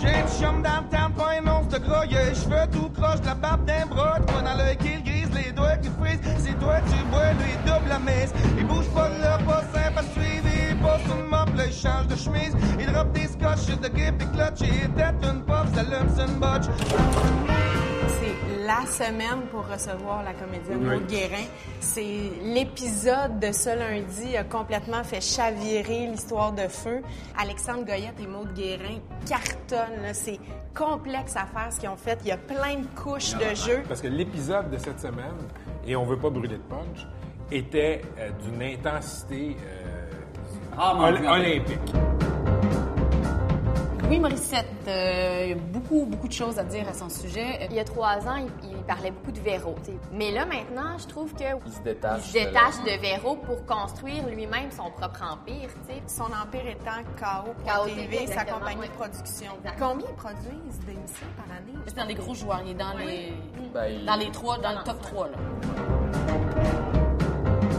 J'ai 0.00 0.20
une 0.20 0.28
chum 0.28 0.62
dans 0.62 0.82
le 0.82 0.88
temps, 0.90 1.10
pas 1.16 1.32
un 1.38 1.46
once 1.46 1.68
de 1.68 1.78
gras, 1.78 2.04
y'a 2.06 2.24
les 2.26 2.34
cheveux 2.34 2.66
tout 2.72 2.90
croche, 2.90 3.20
la 3.24 3.34
barbe 3.34 3.64
d'un 3.64 3.86
bras, 3.86 4.18
quoi 4.26 4.42
dans 4.42 4.56
l'œil 4.56 4.76
qui 4.76 5.02
grise, 5.02 5.28
les 5.34 5.52
doigts 5.52 5.76
qui 5.76 5.88
frisent, 6.00 6.20
c'est 6.38 6.58
toi 6.58 6.76
tu 6.88 7.04
bois, 7.10 7.32
lui 7.34 7.52
double 7.64 7.88
la 7.88 7.98
messe, 7.98 8.32
il 8.58 8.66
bouge 8.66 8.88
pas 8.94 9.08
de 9.10 9.20
là, 9.22 9.38
pas 9.46 9.62
simple 9.72 9.98
à 9.98 10.02
suivre, 10.02 10.46
il 10.70 10.76
passe 10.78 11.02
une 11.06 11.26
mop, 11.28 11.56
là 11.56 11.66
il 11.66 11.72
change 11.72 12.06
de 12.08 12.16
chemise, 12.16 12.56
il 12.80 12.92
drop 12.92 13.12
des 13.12 13.28
scotch, 13.28 13.66
de 13.66 13.88
grip 13.88 14.22
et 14.22 14.36
clutch, 14.36 14.62
et 14.62 14.88
tête 14.96 15.22
une 15.22 15.42
puff, 15.42 15.74
ça 15.74 15.80
allume 15.80 16.10
son 16.16 16.32
botch. 16.38 17.83
C'est 18.24 18.64
la 18.66 18.86
semaine 18.86 19.42
pour 19.50 19.66
recevoir 19.68 20.22
la 20.22 20.32
comédienne 20.32 20.80
Maud 20.82 21.06
Guérin. 21.06 21.44
C'est 21.80 22.30
l'épisode 22.42 23.38
de 23.38 23.52
ce 23.52 23.76
lundi 23.76 24.34
a 24.36 24.44
complètement 24.44 25.04
fait 25.04 25.20
chavirer 25.20 26.06
l'histoire 26.06 26.52
de 26.52 26.66
feu. 26.68 27.02
Alexandre 27.38 27.84
Goyette 27.84 28.18
et 28.20 28.26
Maud 28.26 28.54
Guérin 28.54 28.98
cartonnent. 29.28 30.14
C'est 30.14 30.38
complexe 30.74 31.36
à 31.36 31.44
faire 31.44 31.70
ce 31.70 31.80
qu'ils 31.80 31.88
ont 31.90 31.96
fait. 31.96 32.18
Il 32.22 32.28
y 32.28 32.32
a 32.32 32.38
plein 32.38 32.76
de 32.80 32.86
couches 32.98 33.34
de 33.34 33.54
jeu. 33.54 33.82
Parce 33.86 34.00
que 34.00 34.08
l'épisode 34.08 34.70
de 34.70 34.78
cette 34.78 35.00
semaine, 35.00 35.36
et 35.86 35.94
on 35.94 36.04
veut 36.04 36.18
pas 36.18 36.30
brûler 36.30 36.56
de 36.56 36.62
punch, 36.62 37.06
était 37.52 38.00
euh, 38.18 38.30
d'une 38.42 38.62
intensité 38.62 39.56
euh, 39.66 40.10
Ah, 40.78 40.94
olympique. 40.96 41.92
Louis 44.06 44.20
Morissette, 44.20 44.66
euh, 44.86 45.40
il 45.44 45.50
y 45.50 45.52
a 45.52 45.56
beaucoup, 45.56 46.04
beaucoup 46.04 46.28
de 46.28 46.32
choses 46.32 46.58
à 46.58 46.64
dire 46.64 46.86
à 46.88 46.92
son 46.92 47.08
sujet. 47.08 47.66
Il 47.70 47.74
y 47.76 47.80
a 47.80 47.84
trois 47.84 48.18
ans, 48.28 48.36
il, 48.36 48.70
il 48.70 48.76
parlait 48.84 49.10
beaucoup 49.10 49.32
de 49.32 49.40
Véro. 49.40 49.74
tu 49.82 49.92
sais. 49.92 49.98
Mais 50.12 50.30
là, 50.30 50.44
maintenant, 50.44 50.98
je 50.98 51.06
trouve 51.06 51.32
que 51.32 51.42
Il 51.66 51.72
se 51.72 51.80
détache. 51.80 52.20
il 52.26 52.28
se 52.28 52.32
détache 52.46 52.78
de 52.84 53.00
Véro 53.00 53.36
pour 53.36 53.64
construire 53.64 54.26
lui-même 54.28 54.70
son 54.70 54.90
propre 54.90 55.22
empire. 55.22 55.70
tu 55.88 55.94
sais. 55.94 56.02
Son 56.06 56.24
empire 56.24 56.66
étant 56.68 57.02
KO 57.16 57.52
pour 57.54 57.64
KO 57.64 57.88
TV, 57.88 58.26
sa 58.26 58.44
compagnie 58.44 58.86
de 58.86 58.92
production. 58.92 59.52
Combien 59.78 60.06
ils 60.08 60.14
produisent 60.16 60.80
d'émissions 60.86 61.26
par 61.36 61.56
année? 61.56 61.78
C'est 61.86 61.96
dans 61.96 62.06
des 62.06 62.14
gros 62.14 62.34
joueurs. 62.34 62.60
Il 62.64 62.72
est 62.72 62.74
dans 62.74 62.96
les, 62.98 63.32
Ben, 63.72 63.86
il- 63.86 64.04
dans 64.04 64.16
les 64.16 64.30
trois, 64.30 64.58
dans 64.58 64.72
le 64.72 64.84
top 64.84 65.00
3. 65.00 65.28
Là. 65.28 65.36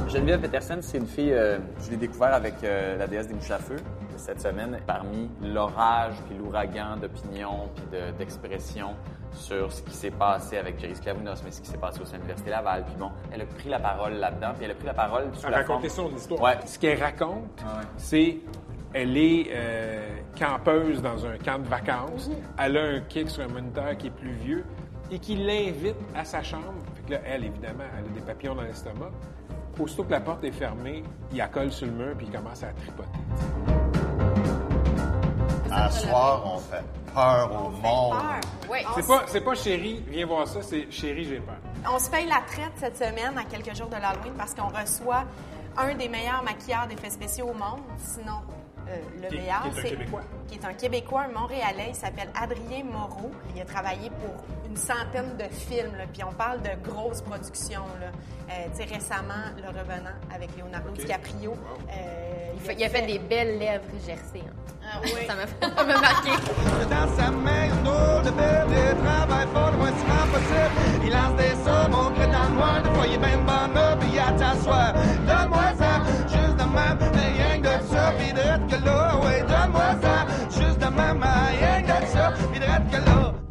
Geneviève 0.10 0.40
Peterson, 0.42 0.80
c'est 0.82 0.98
une 0.98 1.08
fille, 1.08 1.34
euh, 1.34 1.60
je 1.84 1.92
l'ai 1.92 1.98
découvert 1.98 2.34
avec 2.34 2.56
euh, 2.64 2.98
la 2.98 3.06
déesse 3.06 3.28
des 3.28 3.34
mouches 3.36 3.52
à 3.52 3.60
feu 3.60 3.76
cette 4.18 4.42
semaine, 4.42 4.78
parmi 4.86 5.30
l'orage 5.42 6.16
puis 6.28 6.38
l'ouragan 6.38 6.98
d'opinions 7.02 7.70
puis 7.76 7.84
de- 7.92 8.12
d'expressions 8.18 8.96
sur 9.32 9.72
ce 9.72 9.82
qui 9.82 9.94
s'est 9.94 10.12
passé 10.12 10.58
avec 10.58 10.80
Jerry 10.80 10.96
Sklavounos, 10.96 11.42
mais 11.44 11.52
ce 11.52 11.62
qui 11.62 11.68
s'est 11.70 11.78
passé 11.78 12.00
au 12.02 12.06
sein 12.06 12.14
de 12.14 12.18
l'Université 12.20 12.52
Laval. 12.52 12.84
Puis 12.86 12.96
bon, 12.98 13.12
elle 13.34 13.42
a 13.42 13.46
pris 13.46 13.70
la 13.70 13.80
parole 13.80 14.14
là-dedans, 14.14 14.52
puis 14.56 14.66
elle 14.66 14.72
a 14.72 14.76
pris 14.76 14.86
la 14.86 14.94
parole 14.94 15.26
À 15.44 15.50
la 15.50 15.58
raconter 15.58 15.90
forme... 15.90 16.12
son 16.12 16.16
histoire. 16.16 16.42
Ouais. 16.42 16.58
Ce 16.66 16.80
qu'elle 16.80 17.02
raconte, 17.02 17.62
Ah 17.66 17.80
ouais. 17.80 17.86
c'est 17.98 18.38
elle 18.94 19.18
est 19.18 19.48
euh, 19.52 20.08
campeuse 20.40 21.02
dans 21.02 21.26
un 21.26 21.38
camp 21.38 21.60
de 21.62 21.68
vacances. 21.68 22.30
Mhm. 22.30 22.36
Elle 22.60 22.78
a 22.78 22.82
un 22.84 23.00
kick 23.02 23.30
sur 23.30 23.44
un 23.44 23.48
moniteur 23.50 23.98
qui 23.98 24.08
est 24.08 24.12
plus 24.12 24.32
vieux 24.32 24.64
et 25.12 25.20
qui 25.20 25.36
l'invite 25.36 25.98
à 26.16 26.24
sa 26.24 26.42
chambre. 26.42 26.74
Fait 26.96 27.02
que 27.08 27.12
là, 27.16 27.20
elle, 27.26 27.44
évidemment, 27.44 27.84
elle 28.00 28.06
a 28.06 28.14
des 28.14 28.22
papillons 28.22 28.56
dans 28.56 28.62
l'estomac. 28.62 29.12
Aussitôt 29.78 30.06
que 30.06 30.12
la 30.12 30.22
porte 30.22 30.46
est 30.46 30.52
fermée, 30.54 31.04
il 31.34 31.38
la 31.40 31.48
colle 31.50 31.74
sur 31.74 31.88
le 31.88 31.92
mur 31.92 32.16
puis 32.18 32.28
il 32.28 32.34
commence 32.34 32.64
à 32.64 32.68
tripoter. 32.68 33.10
À 35.76 35.92
soir, 35.92 36.42
on 36.46 36.58
fait 36.60 36.84
peur 37.14 37.52
au 37.52 37.70
monde. 37.70 37.82
Peur. 37.82 38.40
Oui. 38.72 38.80
C'est 38.96 39.08
pas, 39.08 39.24
c'est 39.28 39.42
pas 39.42 39.56
chérie, 39.56 40.04
viens 40.08 40.26
voir 40.26 40.48
ça, 40.48 40.62
c'est 40.62 40.90
chérie, 40.90 41.26
j'ai 41.26 41.40
peur. 41.40 41.56
On 41.94 42.00
se 42.00 42.10
paye 42.10 42.28
la 42.28 42.42
traite 42.48 42.72
cette 42.78 42.98
semaine 42.98 43.38
à 43.38 43.44
quelques 43.44 43.76
jours 43.76 43.88
de 43.90 43.96
l'Halloween 43.96 44.34
parce 44.38 44.54
qu'on 44.54 44.70
reçoit 44.70 45.26
un 45.78 45.94
des 45.96 46.08
meilleurs 46.08 46.44
maquilleurs 46.44 46.88
d'effets 46.88 47.10
spéciaux 47.10 47.48
au 47.48 47.54
monde, 47.54 47.82
sinon 47.98 48.40
euh, 48.88 48.96
le 49.22 49.28
Qui- 49.30 49.38
meilleur. 49.38 49.62
qui 49.64 49.68
est 49.68 49.72
un 49.72 49.82
c'est- 49.82 49.90
Québécois. 49.90 50.22
Qui 50.48 50.56
est 50.56 50.66
un 50.66 50.74
Québécois, 50.74 51.26
un 51.30 51.40
Montréalais. 51.40 51.88
Il 51.90 51.96
s'appelle 51.96 52.30
Adrien 52.40 52.84
Moreau. 52.84 53.32
Il 53.56 53.62
a 53.62 53.66
travaillé 53.66 54.10
pour 54.10 54.44
une 54.70 54.78
centaine 54.78 55.38
de 55.38 55.46
films. 55.54 55.96
là, 55.98 56.04
puis 56.12 56.24
on 56.24 56.34
parle 56.34 56.62
de 56.62 56.70
grosses 56.90 57.22
productions. 57.22 57.86
Là. 58.00 58.08
Euh, 58.52 58.66
tu 58.76 58.78
sais, 58.88 58.94
récemment, 58.94 59.46
Le 59.58 59.68
Revenant 59.68 60.12
avec 60.34 60.50
Leonardo 60.58 60.92
DiCaprio. 60.92 61.54
Euh, 61.90 62.52
Il, 62.56 62.62
fait- 62.62 62.76
il 62.78 62.84
a 62.84 62.90
fait 62.90 63.06
des 63.06 63.20
belles 63.20 63.58
lèvres 63.60 63.84
gercées. 64.06 64.44
hein. 64.46 64.54
Ah 64.88 65.00
oui. 65.04 65.12
Ça 65.28 65.34
m'a 65.36 65.84
m'a 65.84 66.00
marqué. 66.00 66.30
Dans 66.90 67.08
sa 67.18 67.32
main, 67.32 67.66
une 67.66 67.84
drôle 67.84 68.24
de 68.24 68.30
belle, 68.32 68.68
il 68.70 69.04
travaille 69.04 69.48
fort 69.54 69.72
le 69.72 69.78
moins 69.78 69.90
souvent 69.90 70.28
possible. 70.32 71.04
Il 71.04 71.12
lance 71.12 71.36
des 71.38 71.56
sommes, 71.64 71.94
on 71.94 72.12
crée 72.14 72.28
dans 72.28 72.44
le 72.50 72.56
noir, 72.56 72.82
des 72.84 72.90
fois 72.92 73.08
il 73.08 73.14
est 73.14 73.18
ben 73.18 73.40
bon 73.46 73.74
là, 73.74 73.96
puis 74.00 74.10
il 74.14 74.20
a 74.20 74.32
t'asseoir. 74.34 74.94
Donne-moi 74.94 75.74
ça, 75.78 76.04
juste 76.28 76.56
de 76.56 76.64
même, 76.64 76.98
ça, 77.96 78.14
pis 78.18 78.34
drette 78.34 78.68
que 78.70 78.86
là, 78.86 79.18
ouais, 79.24 79.42
donne-moi 79.42 79.90
ça, 80.02 80.18
juste 80.50 80.80
de 80.80 80.86
même, 80.86 81.20
mais 81.20 81.58
rien 81.58 81.82
que 81.82 82.02
de 82.02 82.08
ça, 82.08 82.34
là. 83.06 83.45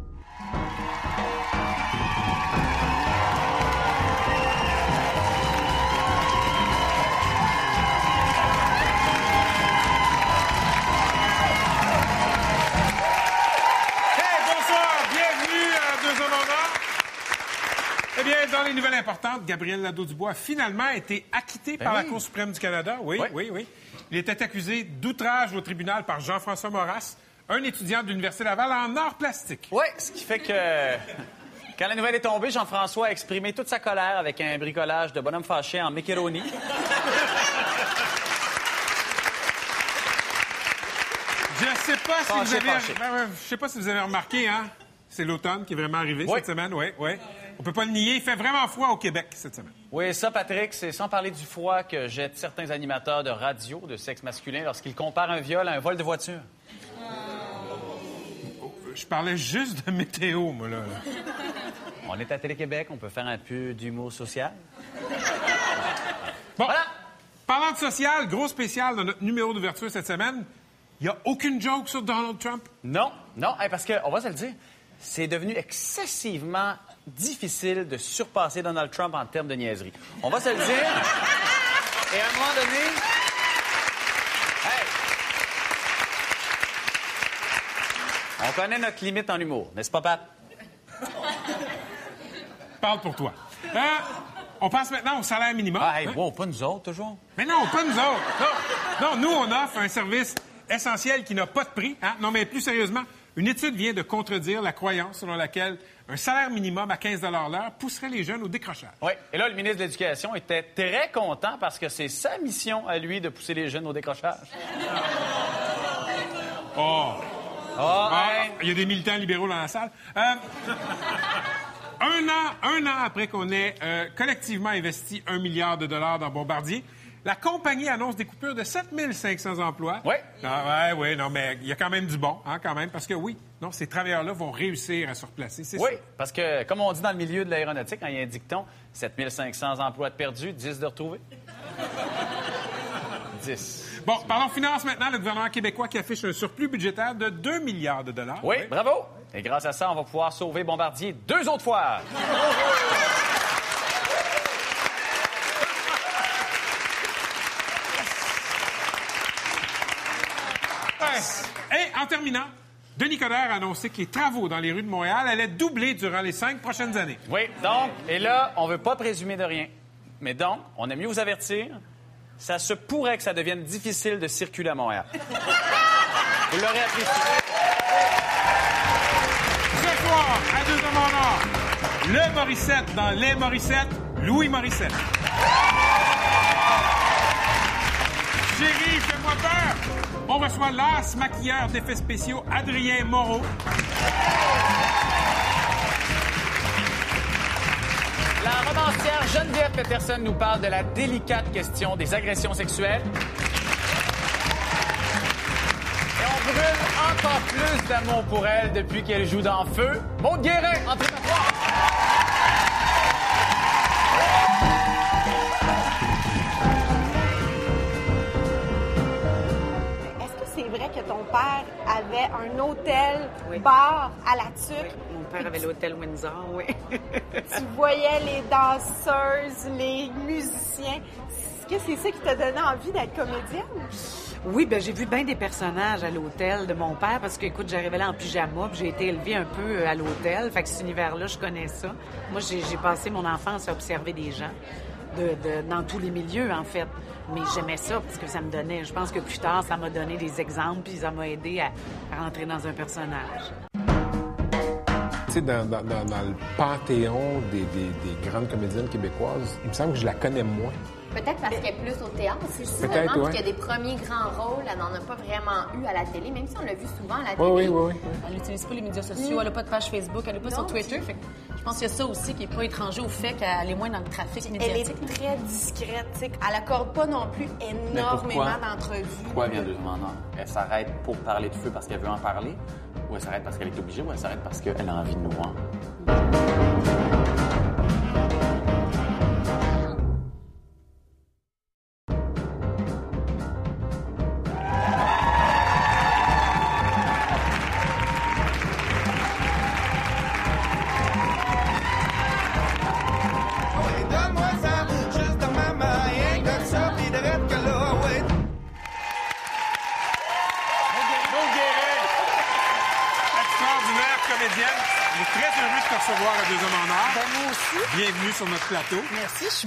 Bien, 18.25 18.35
dans 18.51 18.63
les 18.63 18.73
nouvelles 18.73 18.93
importantes, 18.95 19.45
Gabriel 19.45 19.81
Nadeau-Dubois 19.81 20.31
a 20.31 20.33
finalement 20.33 20.89
été 20.89 21.25
acquitté 21.31 21.77
par 21.77 21.93
la 21.93 22.03
Cour 22.03 22.21
suprême 22.21 22.51
du 22.51 22.59
Canada. 22.59 22.97
Oui, 23.01 23.17
Oui. 23.19 23.27
oui, 23.33 23.49
oui. 23.51 23.67
Il 24.11 24.17
était 24.17 24.41
accusé 24.43 24.83
d'outrage 24.83 25.53
au 25.53 25.61
tribunal 25.61 26.03
par 26.03 26.19
Jean-François 26.19 26.69
Maurras, 26.69 27.15
un 27.49 27.63
étudiant 27.63 28.03
de 28.03 28.09
l'Université 28.09 28.43
Laval 28.43 28.71
en 28.71 28.95
arts 28.97 29.15
plastiques. 29.15 29.67
Oui, 29.71 29.85
ce 29.97 30.11
qui 30.11 30.23
fait 30.23 30.39
que 30.39 30.53
quand 31.79 31.87
la 31.87 31.95
nouvelle 31.95 32.15
est 32.15 32.19
tombée, 32.21 32.51
Jean-François 32.51 33.07
a 33.07 33.11
exprimé 33.11 33.53
toute 33.53 33.67
sa 33.67 33.79
colère 33.79 34.17
avec 34.17 34.39
un 34.41 34.57
bricolage 34.57 35.13
de 35.13 35.21
bonhomme 35.21 35.43
fâché 35.43 35.81
en 35.81 35.91
macaroni. 35.91 36.43
Je 41.59 41.65
sais 41.91 41.97
pas 41.97 42.19
si 42.19 42.25
Fâché, 42.25 42.43
vous 42.45 42.53
avez, 42.55 42.69
fâché. 42.79 42.93
Ben, 42.99 43.27
je 43.33 43.47
sais 43.47 43.57
pas 43.57 43.69
si 43.69 43.79
vous 43.79 43.87
avez 43.87 43.99
remarqué, 44.01 44.47
hein. 44.47 44.65
C'est 45.09 45.23
l'automne 45.23 45.63
qui 45.65 45.73
est 45.73 45.75
vraiment 45.75 45.99
arrivé 45.99 46.25
Oui. 46.27 46.33
cette 46.35 46.47
semaine, 46.47 46.73
oui, 46.73 46.87
oui. 46.99 47.11
On 47.59 47.63
peut 47.63 47.73
pas 47.73 47.85
le 47.85 47.91
nier, 47.91 48.15
il 48.15 48.21
fait 48.21 48.35
vraiment 48.35 48.67
froid 48.67 48.89
au 48.89 48.97
Québec 48.97 49.27
cette 49.33 49.55
semaine. 49.55 49.71
Oui, 49.91 50.13
ça, 50.13 50.29
Patrick, 50.31 50.73
c'est 50.73 50.91
sans 50.91 51.07
parler 51.09 51.31
du 51.31 51.43
froid 51.45 51.83
que 51.83 52.07
jettent 52.07 52.37
certains 52.37 52.69
animateurs 52.69 53.23
de 53.23 53.29
radio 53.29 53.79
de 53.87 53.95
sexe 53.97 54.23
masculin 54.23 54.63
lorsqu'ils 54.63 54.93
comparent 54.95 55.31
un 55.31 55.39
viol 55.41 55.67
à 55.67 55.73
un 55.73 55.79
vol 55.79 55.95
de 55.97 56.03
voiture. 56.03 56.39
Je 58.93 59.05
parlais 59.05 59.35
juste 59.37 59.85
de 59.85 59.91
météo, 59.91 60.51
moi, 60.51 60.69
là. 60.69 60.77
On 62.07 62.17
est 62.19 62.31
à 62.31 62.37
Télé-Québec, 62.37 62.87
on 62.91 62.97
peut 62.97 63.09
faire 63.09 63.27
un 63.27 63.37
peu 63.37 63.73
d'humour 63.73 64.11
social. 64.11 64.51
Bon, 66.57 66.65
Voilà. 66.65 66.85
parlant 67.47 67.71
de 67.73 67.77
social, 67.77 68.27
gros 68.27 68.47
spécial 68.47 68.95
dans 68.95 69.03
notre 69.03 69.23
numéro 69.23 69.53
d'ouverture 69.53 69.89
cette 69.91 70.07
semaine, 70.07 70.45
il 71.01 71.05
n'y 71.05 71.09
a 71.09 71.17
aucune 71.25 71.59
joke 71.61 71.89
sur 71.89 72.01
Donald 72.03 72.39
Trump? 72.39 72.63
Non, 72.83 73.11
non, 73.35 73.55
hey, 73.59 73.67
parce 73.69 73.83
que, 73.83 73.93
on 74.05 74.11
va 74.11 74.21
se 74.21 74.27
le 74.29 74.33
dire, 74.33 74.53
c'est 74.99 75.27
devenu 75.27 75.53
excessivement 75.57 76.75
difficile 77.07 77.87
de 77.87 77.97
surpasser 77.97 78.61
Donald 78.63 78.91
Trump 78.91 79.13
en 79.15 79.25
termes 79.25 79.47
de 79.47 79.55
niaiserie. 79.55 79.93
On 80.23 80.29
va 80.29 80.39
se 80.39 80.49
le 80.49 80.55
dire. 80.55 80.65
Et 80.65 82.19
à 82.19 82.29
un 82.29 82.33
moment 82.33 82.53
donné. 82.55 82.85
Hey! 84.65 84.85
On 88.47 88.51
connaît 88.61 88.79
notre 88.79 89.03
limite 89.03 89.29
en 89.29 89.39
humour, 89.39 89.71
n'est-ce 89.75 89.91
pas, 89.91 90.01
Pat? 90.01 90.19
Parle 92.81 92.99
pour 93.01 93.15
toi. 93.15 93.33
Euh, 93.73 93.79
on 94.61 94.69
passe 94.69 94.91
maintenant 94.91 95.19
au 95.19 95.23
salaire 95.23 95.53
minimum. 95.53 95.81
Ah, 95.83 96.01
hey, 96.01 96.07
hein? 96.07 96.13
wow, 96.15 96.31
pas 96.31 96.45
nous 96.45 96.61
autres, 96.63 96.83
toujours? 96.83 97.17
Mais 97.37 97.45
non, 97.45 97.65
pas 97.71 97.83
nous 97.83 97.97
autres. 97.97 98.21
Non. 99.01 99.07
non, 99.07 99.15
nous, 99.17 99.29
on 99.29 99.51
offre 99.51 99.77
un 99.79 99.87
service 99.87 100.35
essentiel 100.69 101.23
qui 101.23 101.33
n'a 101.33 101.47
pas 101.47 101.63
de 101.63 101.69
prix. 101.69 101.97
hein? 102.01 102.15
Non, 102.19 102.31
mais 102.31 102.45
plus 102.45 102.61
sérieusement, 102.61 103.03
une 103.35 103.47
étude 103.47 103.75
vient 103.75 103.93
de 103.93 104.01
contredire 104.01 104.61
la 104.61 104.71
croyance 104.71 105.19
selon 105.19 105.35
laquelle 105.35 105.77
un 106.07 106.17
salaire 106.17 106.49
minimum 106.49 106.89
à 106.91 106.97
15 106.97 107.21
l'heure 107.21 107.71
pousserait 107.79 108.09
les 108.09 108.23
jeunes 108.23 108.43
au 108.43 108.47
décrochage. 108.47 108.91
Oui, 109.01 109.11
et 109.33 109.37
là, 109.37 109.49
le 109.49 109.55
ministre 109.55 109.77
de 109.79 109.83
l'Éducation 109.83 110.35
était 110.35 110.63
très 110.63 111.09
content 111.11 111.57
parce 111.59 111.79
que 111.79 111.89
c'est 111.89 112.07
sa 112.07 112.37
mission 112.37 112.87
à 112.87 112.97
lui 112.97 113.19
de 113.19 113.29
pousser 113.29 113.53
les 113.53 113.69
jeunes 113.69 113.87
au 113.87 113.93
décrochage. 113.93 114.37
Oh! 116.77 117.13
Ah, 117.77 118.09
Ah, 118.11 118.45
hey. 118.45 118.51
il 118.61 118.67
y 118.69 118.71
a 118.71 118.75
des 118.75 118.85
militants 118.85 119.17
libéraux 119.17 119.47
dans 119.49 119.57
la 119.57 119.67
salle. 119.67 119.91
Euh, 120.15 120.21
un 122.01 122.27
an, 122.29 122.53
un 122.63 122.85
an 122.85 123.03
après 123.03 123.27
qu'on 123.27 123.49
ait 123.49 123.75
euh, 123.83 124.05
collectivement 124.15 124.69
investi 124.69 125.21
un 125.27 125.39
milliard 125.39 125.77
de 125.77 125.85
dollars 125.85 126.19
dans 126.19 126.29
Bombardier, 126.29 126.83
la 127.25 127.35
compagnie 127.35 127.89
annonce 127.89 128.15
des 128.15 128.25
coupures 128.25 128.53
de 128.53 128.63
7500 128.63 129.59
emplois. 129.59 129.99
Oui. 130.05 130.15
Ah, 130.43 130.91
ouais, 130.93 130.97
oui, 130.97 131.15
non, 131.17 131.29
mais 131.31 131.57
il 131.61 131.67
y 131.67 131.71
a 131.71 131.75
quand 131.75 131.89
même 131.89 132.05
du 132.05 132.17
bon, 132.17 132.37
hein, 132.45 132.59
quand 132.61 132.75
même, 132.75 132.91
parce 132.91 133.07
que 133.07 133.15
oui, 133.15 133.35
non, 133.61 133.71
ces 133.71 133.87
travailleurs-là 133.87 134.31
vont 134.31 134.51
réussir 134.51 135.09
à 135.09 135.15
se 135.15 135.25
replacer, 135.25 135.63
c'est 135.63 135.79
Oui, 135.79 135.91
parce 136.17 136.31
que, 136.31 136.63
comme 136.63 136.81
on 136.81 136.93
dit 136.93 137.01
dans 137.01 137.11
le 137.11 137.17
milieu 137.17 137.43
de 137.43 137.49
l'aéronautique, 137.49 137.99
quand 137.99 138.07
il 138.07 138.15
y 138.15 138.19
a 138.19 138.23
un 138.23 138.27
dicton, 138.27 138.63
7500 138.93 139.79
emplois 139.79 140.11
de 140.11 140.15
perdus, 140.15 140.53
10 140.53 140.79
de 140.79 140.85
retrouvés. 140.85 141.19
10. 143.43 144.01
Bon, 144.05 144.17
parlons 144.27 144.49
finances 144.49 144.85
maintenant. 144.85 145.09
Le 145.11 145.17
gouvernement 145.17 145.49
québécois 145.49 145.87
qui 145.87 145.97
affiche 145.97 146.23
un 146.23 146.33
surplus 146.33 146.67
budgétaire 146.67 147.15
de 147.15 147.29
2 147.29 147.59
milliards 147.59 148.03
de 148.03 148.11
dollars. 148.11 148.43
Oui, 148.43 148.57
bravo. 148.69 149.05
Et 149.33 149.41
grâce 149.41 149.65
à 149.65 149.71
ça, 149.71 149.91
on 149.91 149.95
va 149.95 150.03
pouvoir 150.03 150.31
sauver 150.31 150.63
Bombardier 150.63 151.13
deux 151.13 151.47
autres 151.49 151.63
fois. 151.63 151.97
Et 161.71 161.99
en 161.99 162.05
terminant, 162.05 162.45
Denis 162.97 163.17
Coderre 163.17 163.51
a 163.51 163.55
annoncé 163.55 163.89
que 163.89 163.97
les 163.97 164.07
travaux 164.07 164.47
dans 164.47 164.59
les 164.59 164.71
rues 164.71 164.83
de 164.83 164.89
Montréal 164.89 165.27
allaient 165.27 165.47
doubler 165.47 165.93
durant 165.93 166.21
les 166.21 166.31
cinq 166.31 166.61
prochaines 166.61 166.95
années. 166.97 167.19
Oui, 167.29 167.41
donc, 167.61 167.91
et 168.07 168.19
là, 168.19 168.53
on 168.57 168.67
veut 168.67 168.77
pas 168.77 168.95
présumer 168.95 169.35
de 169.35 169.43
rien. 169.43 169.67
Mais 170.21 170.33
donc, 170.33 170.59
on 170.77 170.89
aime 170.89 170.99
mieux 170.99 171.07
vous 171.07 171.19
avertir, 171.19 171.67
ça 172.37 172.59
se 172.59 172.73
pourrait 172.73 173.17
que 173.17 173.23
ça 173.23 173.33
devienne 173.33 173.63
difficile 173.63 174.19
de 174.19 174.27
circuler 174.27 174.69
à 174.69 174.75
Montréal. 174.75 175.05
Vous 176.51 176.59
l'aurez 176.61 176.79
apprécié. 176.79 177.07
Ce 179.75 180.03
soir, 180.03 180.39
à 180.55 180.63
deux 180.65 180.79
or, 180.95 181.39
le 182.07 182.33
Morissette 182.33 182.95
dans 182.95 183.11
Les 183.11 183.35
Morissettes, 183.35 183.89
Louis 184.21 184.47
Morissette. 184.47 184.93
Chérie, 188.57 188.99
fais-moi 189.01 189.33
peur! 189.41 190.04
On 190.27 190.39
reçoit 190.39 190.71
l'as 190.71 191.15
maquilleur 191.15 191.67
d'effets 191.67 191.95
spéciaux 191.95 192.43
Adrien 192.51 193.05
Moreau. 193.05 193.41
La 198.43 198.51
romancière 198.67 199.23
Geneviève 199.31 199.71
Peterson 199.71 200.17
nous 200.19 200.33
parle 200.33 200.61
de 200.61 200.67
la 200.67 200.81
délicate 200.83 201.51
question 201.51 201.95
des 201.95 202.13
agressions 202.13 202.53
sexuelles. 202.55 203.03
Et 206.19 206.25
on 206.27 206.43
brûle 206.51 206.79
encore 207.11 207.41
plus 207.47 207.87
d'amour 207.87 208.23
pour 208.23 208.47
elle 208.47 208.73
depuis 208.73 209.03
qu'elle 209.03 209.27
joue 209.27 209.41
dans 209.41 209.65
Feu. 209.65 210.01
Maud 210.23 210.41
Guérin, 210.41 210.73
entrez 210.87 211.07
à 211.07 211.54
ton 221.07 221.23
père 221.31 221.63
avait 221.87 222.29
un 222.33 222.59
hôtel 222.59 223.29
bar 223.61 224.11
à 224.25 224.35
la 224.35 224.43
tuque? 224.51 224.95
Mon 225.13 225.23
père 225.31 225.45
avait 225.47 225.59
l'hôtel 225.59 225.93
Windsor, 225.95 226.45
oui. 226.53 226.65
Tu 227.33 227.63
voyais 227.75 228.19
les 228.21 228.43
danseuses, 228.49 229.69
les 229.77 230.09
musiciens. 230.25 231.01
Est-ce 231.01 231.75
que 231.75 231.81
c'est 231.85 231.95
ça 231.97 232.11
qui 232.11 232.19
t'a 232.19 232.35
donné 232.35 232.59
envie 232.61 232.91
d'être 232.91 233.15
comédienne? 233.15 233.65
Oui, 234.47 234.67
ben 234.67 234.79
j'ai 234.79 234.91
vu 234.91 235.07
bien 235.07 235.23
des 235.23 235.35
personnages 235.35 236.03
à 236.03 236.11
l'hôtel 236.11 236.67
de 236.67 236.73
mon 236.75 236.93
père 236.93 237.19
parce 237.19 237.37
que, 237.39 237.47
écoute, 237.47 237.67
j'arrivais 237.67 237.97
là 237.97 238.09
en 238.09 238.13
pyjama, 238.13 238.67
puis 238.71 238.79
j'ai 238.81 238.87
été 238.89 239.07
élevée 239.07 239.35
un 239.35 239.45
peu 239.45 239.63
euh, 239.79 239.87
à 239.89 239.95
l'hôtel. 239.95 240.51
Fait 240.51 240.61
que 240.61 240.69
cet 240.69 240.81
univers-là, 240.81 241.25
je 241.25 241.37
connais 241.39 241.67
ça. 241.67 241.87
Moi, 242.31 242.39
j'ai 242.41 242.61
j'ai 242.61 242.77
passé 242.77 243.09
mon 243.09 243.25
enfance 243.25 243.67
à 243.67 243.71
observer 243.71 244.13
des 244.13 244.31
gens 244.31 244.51
de, 245.17 245.29
de- 245.29 245.67
dans 245.67 245.81
tous 245.81 245.97
les 245.97 246.11
milieux, 246.11 246.51
en 246.51 246.63
fait. 246.63 246.85
Mais 247.33 247.41
j'aimais 247.55 247.77
ça 247.77 247.99
parce 248.01 248.17
que 248.17 248.27
ça 248.27 248.39
me 248.41 248.51
donnait. 248.51 248.83
Je 248.85 248.93
pense 248.93 249.11
que 249.11 249.19
plus 249.19 249.39
tard, 249.39 249.63
ça 249.63 249.77
m'a 249.77 249.89
donné 249.89 250.17
des 250.17 250.39
exemples, 250.39 250.81
puis 250.83 250.93
ça 250.97 251.09
m'a 251.11 251.27
aidé 251.27 251.59
à, 251.59 251.71
rentrer 252.23 252.45
dans 252.45 252.65
un 252.67 252.71
personnage. 252.71 253.51
Dans, 255.35 255.65
dans- 255.69 255.83
dans- 255.83 256.21
le 256.21 256.33
panthéon 256.55 257.41
des 257.51 258.29
grandes 258.29 258.47
comédiennes 258.49 258.87
québécoises, 258.87 259.57
il 259.63 259.67
me 259.69 259.73
semble 259.73 259.91
que 259.93 259.99
je 259.99 260.05
la 260.05 260.13
connais 260.13 260.43
moins. 260.43 260.71
Peut-être 261.15 261.39
parce 261.41 261.55
qu'elle 261.55 261.65
est 261.73 261.77
plus 261.81 262.03
au 262.03 262.09
théâtre, 262.09 262.45
c'est 262.51 262.65
seulement 262.65 262.93
parce 263.05 263.17
ouais. 263.17 263.31
qu'il 263.31 263.39
y 263.45 263.49
a 263.49 263.51
des 263.53 263.57
premiers 263.57 263.95
grands 263.95 264.29
rôles, 264.37 264.65
elle 264.69 264.77
n'en 264.77 264.93
a 264.93 264.99
pas 264.99 265.15
vraiment 265.15 265.71
eu 265.81 265.85
à 265.85 265.93
la 265.93 266.03
télé, 266.11 266.29
même 266.29 266.45
si 266.45 266.55
on 266.61 266.65
l'a 266.65 266.73
vu 266.75 266.85
souvent 266.99 267.15
à 267.15 267.23
la 267.35 267.41
Oui, 267.41 267.49
oui, 267.51 267.61
télé. 267.63 267.69
oui, 267.69 267.93
oui. 267.93 268.09
Elle 268.27 268.33
n'utilise 268.33 268.65
pas 268.65 268.73
les 268.73 268.81
médias 268.81 269.01
sociaux, 269.01 269.37
elle 269.39 269.45
n'a 269.45 269.51
pas 269.51 269.63
de 269.63 269.69
page 269.69 269.89
Facebook, 269.89 270.23
elle 270.27 270.33
n'est 270.33 270.39
pas 270.41 270.51
sur 270.51 270.65
Twitter. 270.67 270.99
Fait 270.99 271.15
je 271.57 271.63
pense 271.63 271.79
qu'il 271.79 271.87
y 271.87 271.91
a 271.91 271.93
ça 271.95 272.05
aussi 272.05 272.33
qui 272.35 272.45
n'est 272.47 272.53
pas 272.55 272.63
étranger 272.65 273.01
au 273.01 273.07
fait 273.07 273.33
qu'elle 273.33 273.69
est 273.69 273.75
moins 273.75 273.89
dans 273.89 273.97
le 273.99 274.03
trafic 274.03 274.43
Elle 274.45 274.51
médiatique. 274.51 274.95
est 275.01 275.13
très 275.13 275.35
discrète. 275.37 276.05
tu 276.13 276.19
sais. 276.19 276.31
Elle 276.47 276.55
accorde 276.55 276.93
pas 276.93 277.07
non 277.07 277.27
plus 277.31 277.47
énormément 277.61 278.43
d'entrevues. 278.61 279.05
Pourquoi 279.23 279.45
elle 279.47 279.51
vient 279.53 279.63
en 279.85 279.93
or? 280.03 280.11
Elle 280.37 280.47
s'arrête 280.47 280.91
pour 281.03 281.15
parler 281.17 281.49
de 281.49 281.55
feu 281.55 281.71
parce 281.73 281.87
qu'elle 281.87 281.99
veut 282.01 282.09
en 282.09 282.17
parler? 282.19 282.53
Ou 283.09 283.15
elle 283.15 283.21
s'arrête 283.21 283.43
parce 283.43 283.57
qu'elle 283.57 283.69
est 283.69 283.79
obligée? 283.79 284.01
Ou 284.03 284.11
elle 284.11 284.19
s'arrête 284.19 284.43
parce 284.43 284.59
qu'elle 284.61 284.87
a 284.89 284.93
envie 284.95 285.15
de 285.15 285.21
nous 285.21 285.31
voir? 285.31 285.53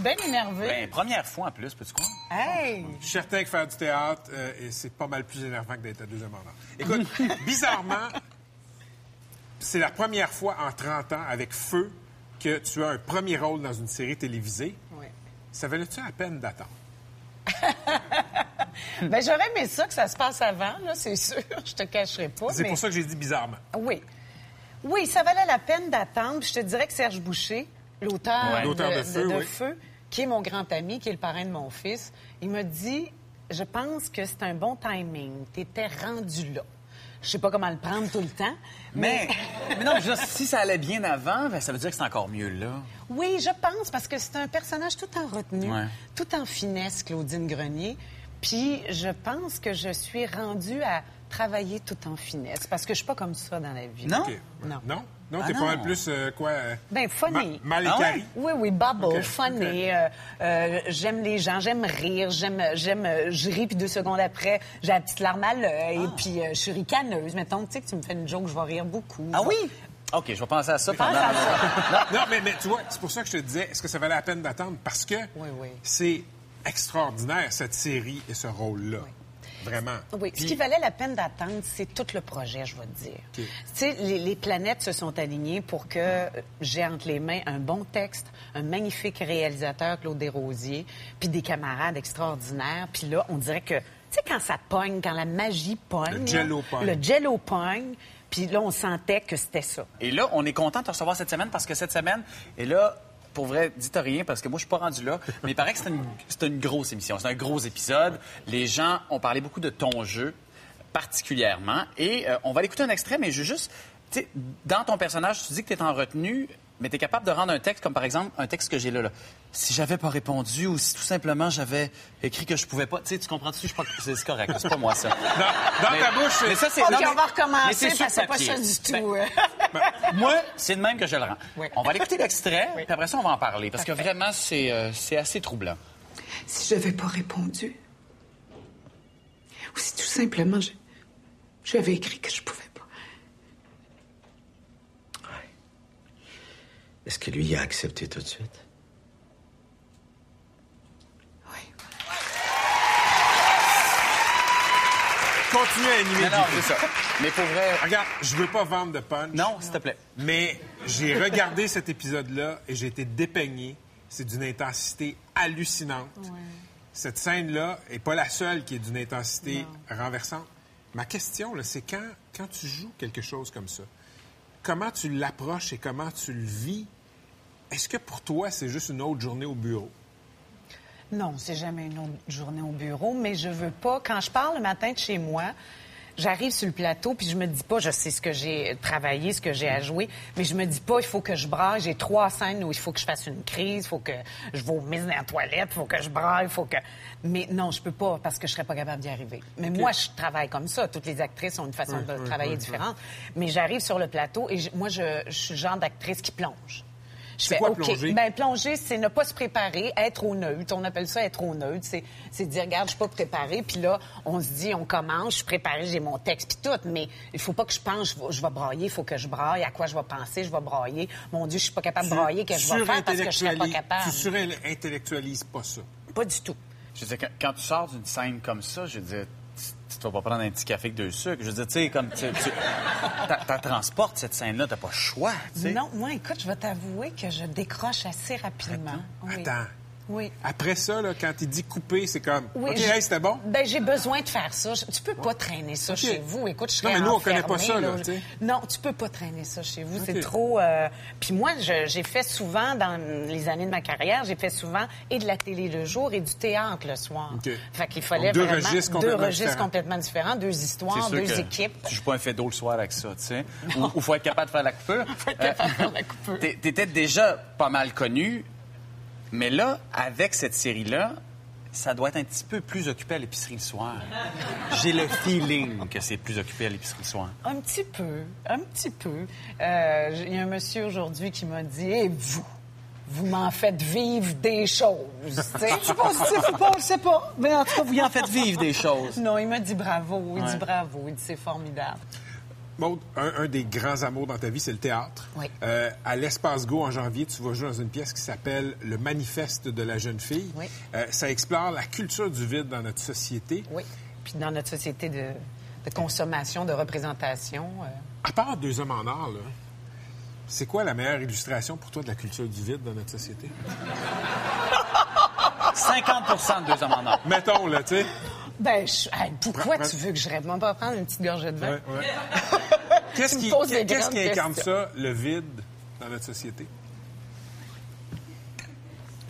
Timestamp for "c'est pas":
4.70-5.06, 124.58-124.76, 128.12-128.38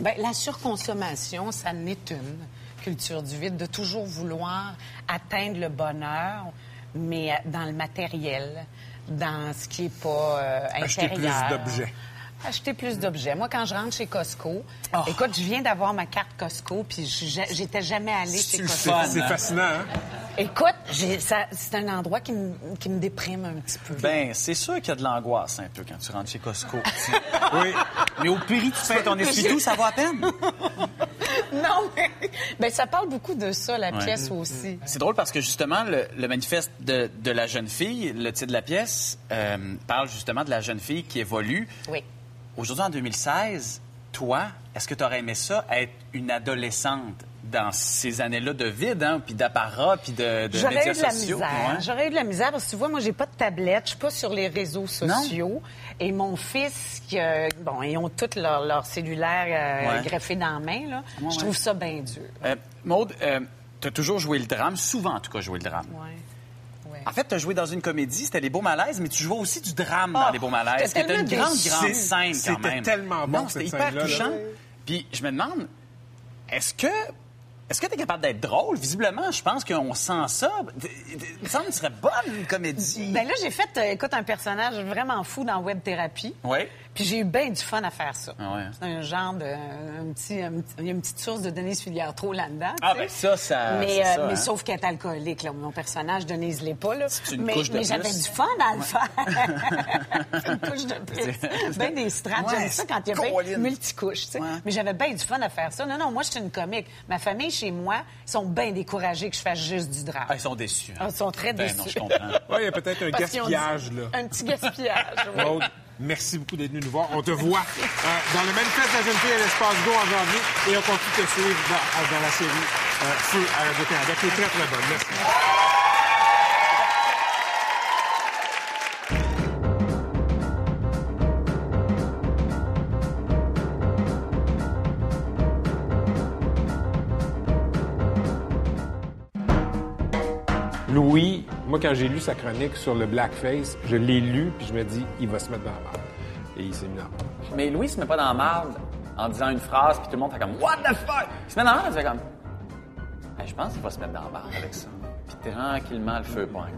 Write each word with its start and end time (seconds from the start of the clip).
Ben, 0.00 0.12
la 0.18 0.32
surconsommation, 0.32 1.50
ça 1.52 1.72
n'est 1.72 1.96
une 2.10 2.38
culture 2.82 3.22
du 3.22 3.36
vide, 3.36 3.56
de 3.56 3.66
toujours 3.66 4.04
vouloir 4.06 4.74
atteindre 5.08 5.58
le 5.58 5.68
bonheur, 5.68 6.44
mais 6.94 7.32
euh, 7.32 7.36
dans 7.46 7.64
le 7.64 7.72
matériel, 7.72 8.64
dans 9.08 9.52
ce 9.58 9.66
qui 9.68 9.82
n'est 9.84 9.88
pas 9.88 10.38
euh, 10.40 10.66
Acheter 10.82 11.08
plus 11.08 11.26
intérieur. 11.26 11.58
d'objets. 11.58 11.92
Acheter 12.46 12.72
plus 12.72 12.98
d'objets. 12.98 13.34
Moi, 13.34 13.48
quand 13.50 13.64
je 13.64 13.74
rentre 13.74 13.92
chez 13.94 14.06
Costco, 14.06 14.62
Oh. 14.94 14.98
écoute, 15.08 15.30
je 15.36 15.42
viens 15.42 15.60
d'avoir 15.60 15.92
ma 15.92 16.06
carte 16.06 16.28
Costco, 16.38 16.84
puis 16.88 17.04
j'étais 17.04 17.82
jamais 17.82 18.12
allée 18.12 18.36
chez 18.38 18.58
C'est 18.58 18.62
Costco. 18.62 18.92
c'est 19.08 19.22
fascinant, 19.22 19.62
hein? 19.62 19.84
Écoute, 20.38 20.74
c'est 20.90 21.74
un 21.74 21.88
endroit 21.98 22.20
qui 22.20 22.32
me, 22.32 22.54
qui 22.78 22.88
me 22.88 23.00
déprime 23.00 23.44
un 23.44 23.54
petit 23.60 23.78
peu. 23.80 23.94
Ben, 23.94 24.32
c'est 24.34 24.54
sûr 24.54 24.76
qu'il 24.76 24.88
y 24.88 24.90
a 24.92 24.94
de 24.94 25.02
l'angoisse 25.02 25.58
un 25.58 25.66
peu 25.74 25.82
quand 25.86 25.98
tu 25.98 26.12
rentres 26.12 26.30
chez 26.30 26.38
Costco. 26.38 26.78
Oui. 27.54 27.72
Mais 28.22 28.28
au 28.28 28.36
prix 28.36 28.60
tu 28.70 28.72
fais 28.72 29.02
ton 29.02 29.16
essuie-tout, 29.18 29.58
ça 29.58 29.74
va 29.74 29.86
à 29.86 29.92
peine. 29.92 30.20
non, 31.52 31.90
mais 31.96 32.10
ben, 32.60 32.70
ça 32.70 32.86
parle 32.86 33.08
beaucoup 33.08 33.34
de 33.34 33.52
ça, 33.52 33.78
la 33.78 33.90
Ouais. 33.90 34.04
pièce 34.04 34.30
aussi. 34.30 34.78
C'est 34.84 34.98
drôle 34.98 35.14
parce 35.14 35.32
que 35.32 35.40
justement, 35.40 35.82
le, 35.84 36.06
le 36.16 36.28
manifeste 36.28 36.70
de, 36.80 37.10
de 37.22 37.30
la 37.30 37.46
jeune 37.46 37.68
fille, 37.68 38.12
le 38.12 38.30
titre 38.32 38.48
de 38.48 38.52
la 38.52 38.60
pièce, 38.62 39.18
euh, 39.32 39.56
parle 39.86 40.08
justement 40.10 40.44
de 40.44 40.50
la 40.50 40.60
jeune 40.60 40.78
fille 40.78 41.04
qui 41.04 41.20
évolue. 41.20 41.68
Oui. 41.90 42.04
Aujourd'hui, 42.58 42.84
en 42.84 42.90
2016, 42.90 43.80
toi, 44.12 44.46
est-ce 44.74 44.86
que 44.88 44.94
tu 44.94 45.04
aurais 45.04 45.20
aimé 45.20 45.34
ça, 45.34 45.64
être 45.70 45.92
une 46.12 46.30
adolescente 46.30 47.24
dans 47.44 47.70
ces 47.72 48.20
années-là 48.20 48.52
de 48.52 48.66
vide, 48.66 49.02
hein, 49.04 49.22
puis 49.24 49.32
d'apparat, 49.34 49.96
puis 49.96 50.12
de, 50.12 50.48
de 50.48 50.58
J'aurais 50.58 50.74
médias 50.74 50.92
eu 50.92 50.96
de 50.96 51.02
la 51.02 51.10
sociaux? 51.12 51.36
misère. 51.36 51.48
ouais? 51.50 51.80
J'aurais 51.80 52.06
eu 52.08 52.10
de 52.10 52.14
la 52.16 52.24
misère 52.24 52.50
parce 52.50 52.64
que 52.64 52.70
tu 52.70 52.76
vois, 52.76 52.88
moi, 52.88 52.98
j'ai 53.00 53.12
pas 53.12 53.26
de 53.26 53.34
tablette, 53.36 53.84
je 53.84 53.90
suis 53.90 53.98
pas 53.98 54.10
sur 54.10 54.30
les 54.34 54.48
réseaux 54.48 54.86
sociaux. 54.88 55.62
Et 56.00 56.10
mon 56.12 56.34
fils, 56.36 57.00
qui, 57.08 57.18
euh, 57.18 57.48
bon, 57.60 57.80
ils 57.82 57.96
ont 57.96 58.08
tous 58.10 58.34
leur, 58.36 58.64
leur 58.66 58.84
cellulaire 58.84 59.46
euh, 59.86 59.96
Ouais. 59.98 60.02
greffé 60.04 60.34
dans 60.36 60.50
la 60.54 60.58
main, 60.58 60.88
là. 60.88 61.02
Ouais, 61.22 61.30
je 61.30 61.38
trouve 61.38 61.56
ça 61.56 61.72
bien 61.74 62.02
dur. 62.02 62.22
Euh, 62.44 62.56
Maude, 62.84 63.14
tu 63.80 63.88
as 63.88 63.90
toujours 63.92 64.18
joué 64.18 64.38
le 64.40 64.46
drame, 64.46 64.76
souvent 64.76 65.14
en 65.14 65.20
tout 65.20 65.30
cas 65.30 65.40
joué 65.40 65.58
le 65.60 65.64
drame. 65.70 65.86
Ouais. 65.92 66.16
En 67.08 67.12
fait, 67.12 67.26
tu 67.26 67.34
as 67.34 67.38
joué 67.38 67.54
dans 67.54 67.66
une 67.66 67.80
comédie, 67.80 68.26
c'était 68.26 68.40
Les 68.40 68.50
Beaux 68.50 68.60
Malaises, 68.60 69.00
mais 69.00 69.08
tu 69.08 69.22
jouais 69.22 69.38
aussi 69.38 69.60
du 69.62 69.72
drame 69.74 70.12
dans 70.12 70.26
Oh, 70.28 70.32
Les 70.32 70.38
Beaux 70.38 70.50
Malaises. 70.50 70.88
C'était 70.88 71.00
une 71.00 71.06
tellement 71.26 71.44
grande, 71.44 71.56
grande 71.58 71.94
scène 71.94 72.32
quand 72.32 72.34
C'était 72.34 72.68
même. 72.68 72.82
tellement 72.84 73.26
bon, 73.26 73.40
Non, 73.42 73.48
c'était 73.48 73.66
hyper 73.66 73.94
touchant. 73.98 74.30
Puis 74.84 75.06
je 75.12 75.22
me 75.22 75.30
demande, 75.30 75.68
est-ce 76.50 76.74
que 76.74 76.86
est-ce 77.70 77.82
que 77.82 77.86
tu 77.86 77.94
es 77.94 77.96
capable 77.98 78.22
d'être 78.22 78.40
drôle? 78.40 78.78
Visiblement, 78.78 79.30
je 79.30 79.42
pense 79.42 79.62
qu'on 79.62 79.92
sent 79.92 80.22
ça. 80.28 80.50
Il 81.10 81.18
me 81.42 81.48
semble 81.48 81.66
que 81.66 81.72
serait 81.72 81.90
bonne 81.90 82.10
une 82.38 82.46
comédie. 82.46 83.12
Ben 83.12 83.26
là, 83.26 83.34
j'ai 83.42 83.50
fait, 83.50 83.68
euh, 83.76 83.92
écoute, 83.92 84.14
un 84.14 84.22
personnage 84.22 84.76
vraiment 84.86 85.22
fou 85.22 85.44
dans 85.44 85.60
Web 85.60 85.82
Thérapie. 85.82 86.34
Oui. 86.44 86.60
Puis 86.98 87.06
j'ai 87.06 87.18
eu 87.18 87.24
bien 87.24 87.48
du 87.50 87.62
fun 87.62 87.80
à 87.84 87.90
faire 87.92 88.16
ça. 88.16 88.34
Ah 88.40 88.54
ouais. 88.56 88.62
C'est 88.76 88.84
un 88.88 89.02
genre 89.02 89.32
de. 89.34 89.44
Un 89.44 90.12
petit, 90.12 90.42
un 90.42 90.50
il 90.80 90.86
y 90.86 90.88
a 90.88 90.90
une 90.90 91.00
petite 91.00 91.20
source 91.20 91.42
de 91.42 91.50
Denise 91.50 91.80
Filière 91.80 92.12
trop 92.12 92.32
là-dedans. 92.32 92.74
Ah, 92.82 92.94
ben 92.96 93.08
ça, 93.08 93.36
ça. 93.36 93.74
Mais, 93.78 94.00
euh, 94.00 94.04
ça, 94.16 94.26
mais 94.26 94.32
hein? 94.32 94.36
sauf 94.36 94.64
qu'elle 94.64 94.80
est 94.80 94.84
alcoolique, 94.84 95.44
là. 95.44 95.52
Mon 95.52 95.70
personnage, 95.70 96.26
Denise 96.26 96.60
l'est 96.60 96.74
pas, 96.74 96.96
là. 96.96 97.06
une 97.30 97.42
mais 97.44 97.52
couche 97.52 97.70
de 97.70 97.76
mais 97.76 97.84
j'avais 97.84 98.10
du 98.12 98.22
fun 98.24 98.48
à 98.68 98.74
le 98.74 98.82
faire. 98.82 99.08
C'est 100.42 100.48
une 100.52 100.58
couche 100.58 100.86
de 100.86 100.94
plus. 101.04 101.76
ben 101.78 101.94
des 101.94 102.10
strates. 102.10 102.48
Ouais, 102.50 102.54
J'aime 102.58 102.68
ça 102.68 102.82
quand 102.88 103.00
il 103.06 103.10
y 103.10 103.12
a 103.12 103.42
bien 103.44 103.58
multicouches, 103.58 104.24
tu 104.24 104.30
sais. 104.32 104.40
Mais 104.64 104.72
j'avais 104.72 104.92
bien 104.94 105.12
du 105.12 105.18
fun 105.24 105.40
à 105.40 105.48
faire 105.48 105.72
ça. 105.72 105.86
Non, 105.86 105.98
non, 105.98 106.10
moi, 106.10 106.24
je 106.24 106.30
suis 106.32 106.40
une 106.40 106.50
comique. 106.50 106.86
Ma 107.08 107.20
famille, 107.20 107.52
chez 107.52 107.70
moi, 107.70 107.98
ils 108.26 108.30
sont 108.32 108.44
bien 108.44 108.72
découragés 108.72 109.30
que 109.30 109.36
je 109.36 109.40
fasse 109.42 109.60
juste 109.60 109.90
du 109.90 110.02
drame. 110.02 110.26
Ah, 110.28 110.34
ils 110.34 110.40
sont 110.40 110.56
déçus. 110.56 110.90
hein? 110.94 111.02
Ah, 111.02 111.06
ils 111.10 111.14
sont 111.16 111.30
très 111.30 111.52
Ben 111.52 111.64
déçus. 111.68 111.76
non, 111.78 111.84
je 111.86 111.98
comprends. 112.00 112.28
Oui, 112.50 112.56
il 112.58 112.64
y 112.64 112.66
a 112.66 112.72
peut-être 112.72 113.02
un 113.04 113.10
Parce 113.12 113.22
gaspillage, 113.22 113.90
dit- 113.90 113.96
là. 113.98 114.02
Un 114.14 114.26
petit 114.26 114.42
gaspillage, 114.42 115.04
oui. 115.36 115.60
Merci 116.00 116.38
beaucoup 116.38 116.56
d'être 116.56 116.70
venu 116.70 116.80
nous 116.84 116.90
voir. 116.90 117.08
On 117.12 117.22
te 117.22 117.30
voit 117.32 117.58
euh, 117.60 117.82
dans 118.34 118.42
le 118.42 118.52
manifeste 118.52 118.88
de 118.92 118.98
la 118.98 119.04
jeune 119.04 119.18
fille 119.18 119.32
à 119.32 119.38
l'espace 119.38 119.76
Go 119.84 119.90
en 119.90 120.06
janvier 120.06 120.40
et 120.70 120.76
on 120.76 120.82
continue 120.82 121.16
de 121.18 121.22
te 121.22 121.30
suivre 121.32 121.58
dans, 121.68 122.16
dans 122.16 122.22
la 122.22 122.30
série 122.30 122.66
euh, 123.02 123.14
Feu 123.18 123.46
à 123.58 123.64
Radio-Canada, 123.64 124.12
qui 124.20 124.26
est 124.26 124.30
très, 124.30 124.48
très 124.48 124.66
bonne. 124.70 124.84
Merci. 124.90 125.06
Louis, 140.88 141.44
moi, 141.68 141.78
quand 141.80 141.92
j'ai 141.94 142.08
lu 142.08 142.18
sa 142.18 142.34
chronique 142.34 142.76
sur 142.76 142.94
le 142.94 143.04
blackface, 143.06 143.76
je 143.84 143.96
l'ai 143.96 144.20
lu, 144.20 144.50
puis 144.56 144.66
je 144.66 144.72
me 144.72 144.84
dis, 144.84 145.04
il 145.20 145.28
va 145.28 145.38
se 145.38 145.50
mettre 145.50 145.64
dans 145.64 145.70
la 145.70 145.80
merde. 145.80 146.00
Et 146.56 146.62
il 146.62 146.74
s'est 146.74 146.88
mis 146.88 146.96
dans 146.96 147.04
la 147.04 147.10
merde. 147.10 147.22
Mais 147.56 147.70
Louis 147.70 147.88
se 147.90 148.00
met 148.00 148.06
pas 148.06 148.16
dans 148.16 148.24
la 148.28 148.34
marde 148.34 148.72
en 149.18 149.28
disant 149.28 149.50
une 149.50 149.58
phrase, 149.58 149.98
puis 149.98 150.06
tout 150.06 150.14
le 150.14 150.18
monde 150.20 150.32
fait 150.32 150.38
comme 150.38 150.60
What 150.60 150.76
the 150.78 150.94
fuck? 150.94 151.26
Il 151.46 151.52
se 151.52 151.58
met 151.58 151.64
dans 151.64 151.72
la 151.72 151.76
marde, 151.76 151.88
il 151.90 151.98
fait 151.98 152.04
comme 152.04 152.18
Hey, 153.38 153.46
Je 153.46 153.54
pense 153.54 153.72
qu'il 153.74 153.82
va 153.82 153.90
se 153.90 154.00
mettre 154.00 154.12
dans 154.12 154.22
la 154.24 154.30
marde 154.30 154.50
avec 154.56 154.74
ça. 154.74 154.88
Puis 155.26 155.52
tranquillement, 155.52 156.18
le 156.18 156.24
feu 156.24 156.46
pointe. 156.46 156.70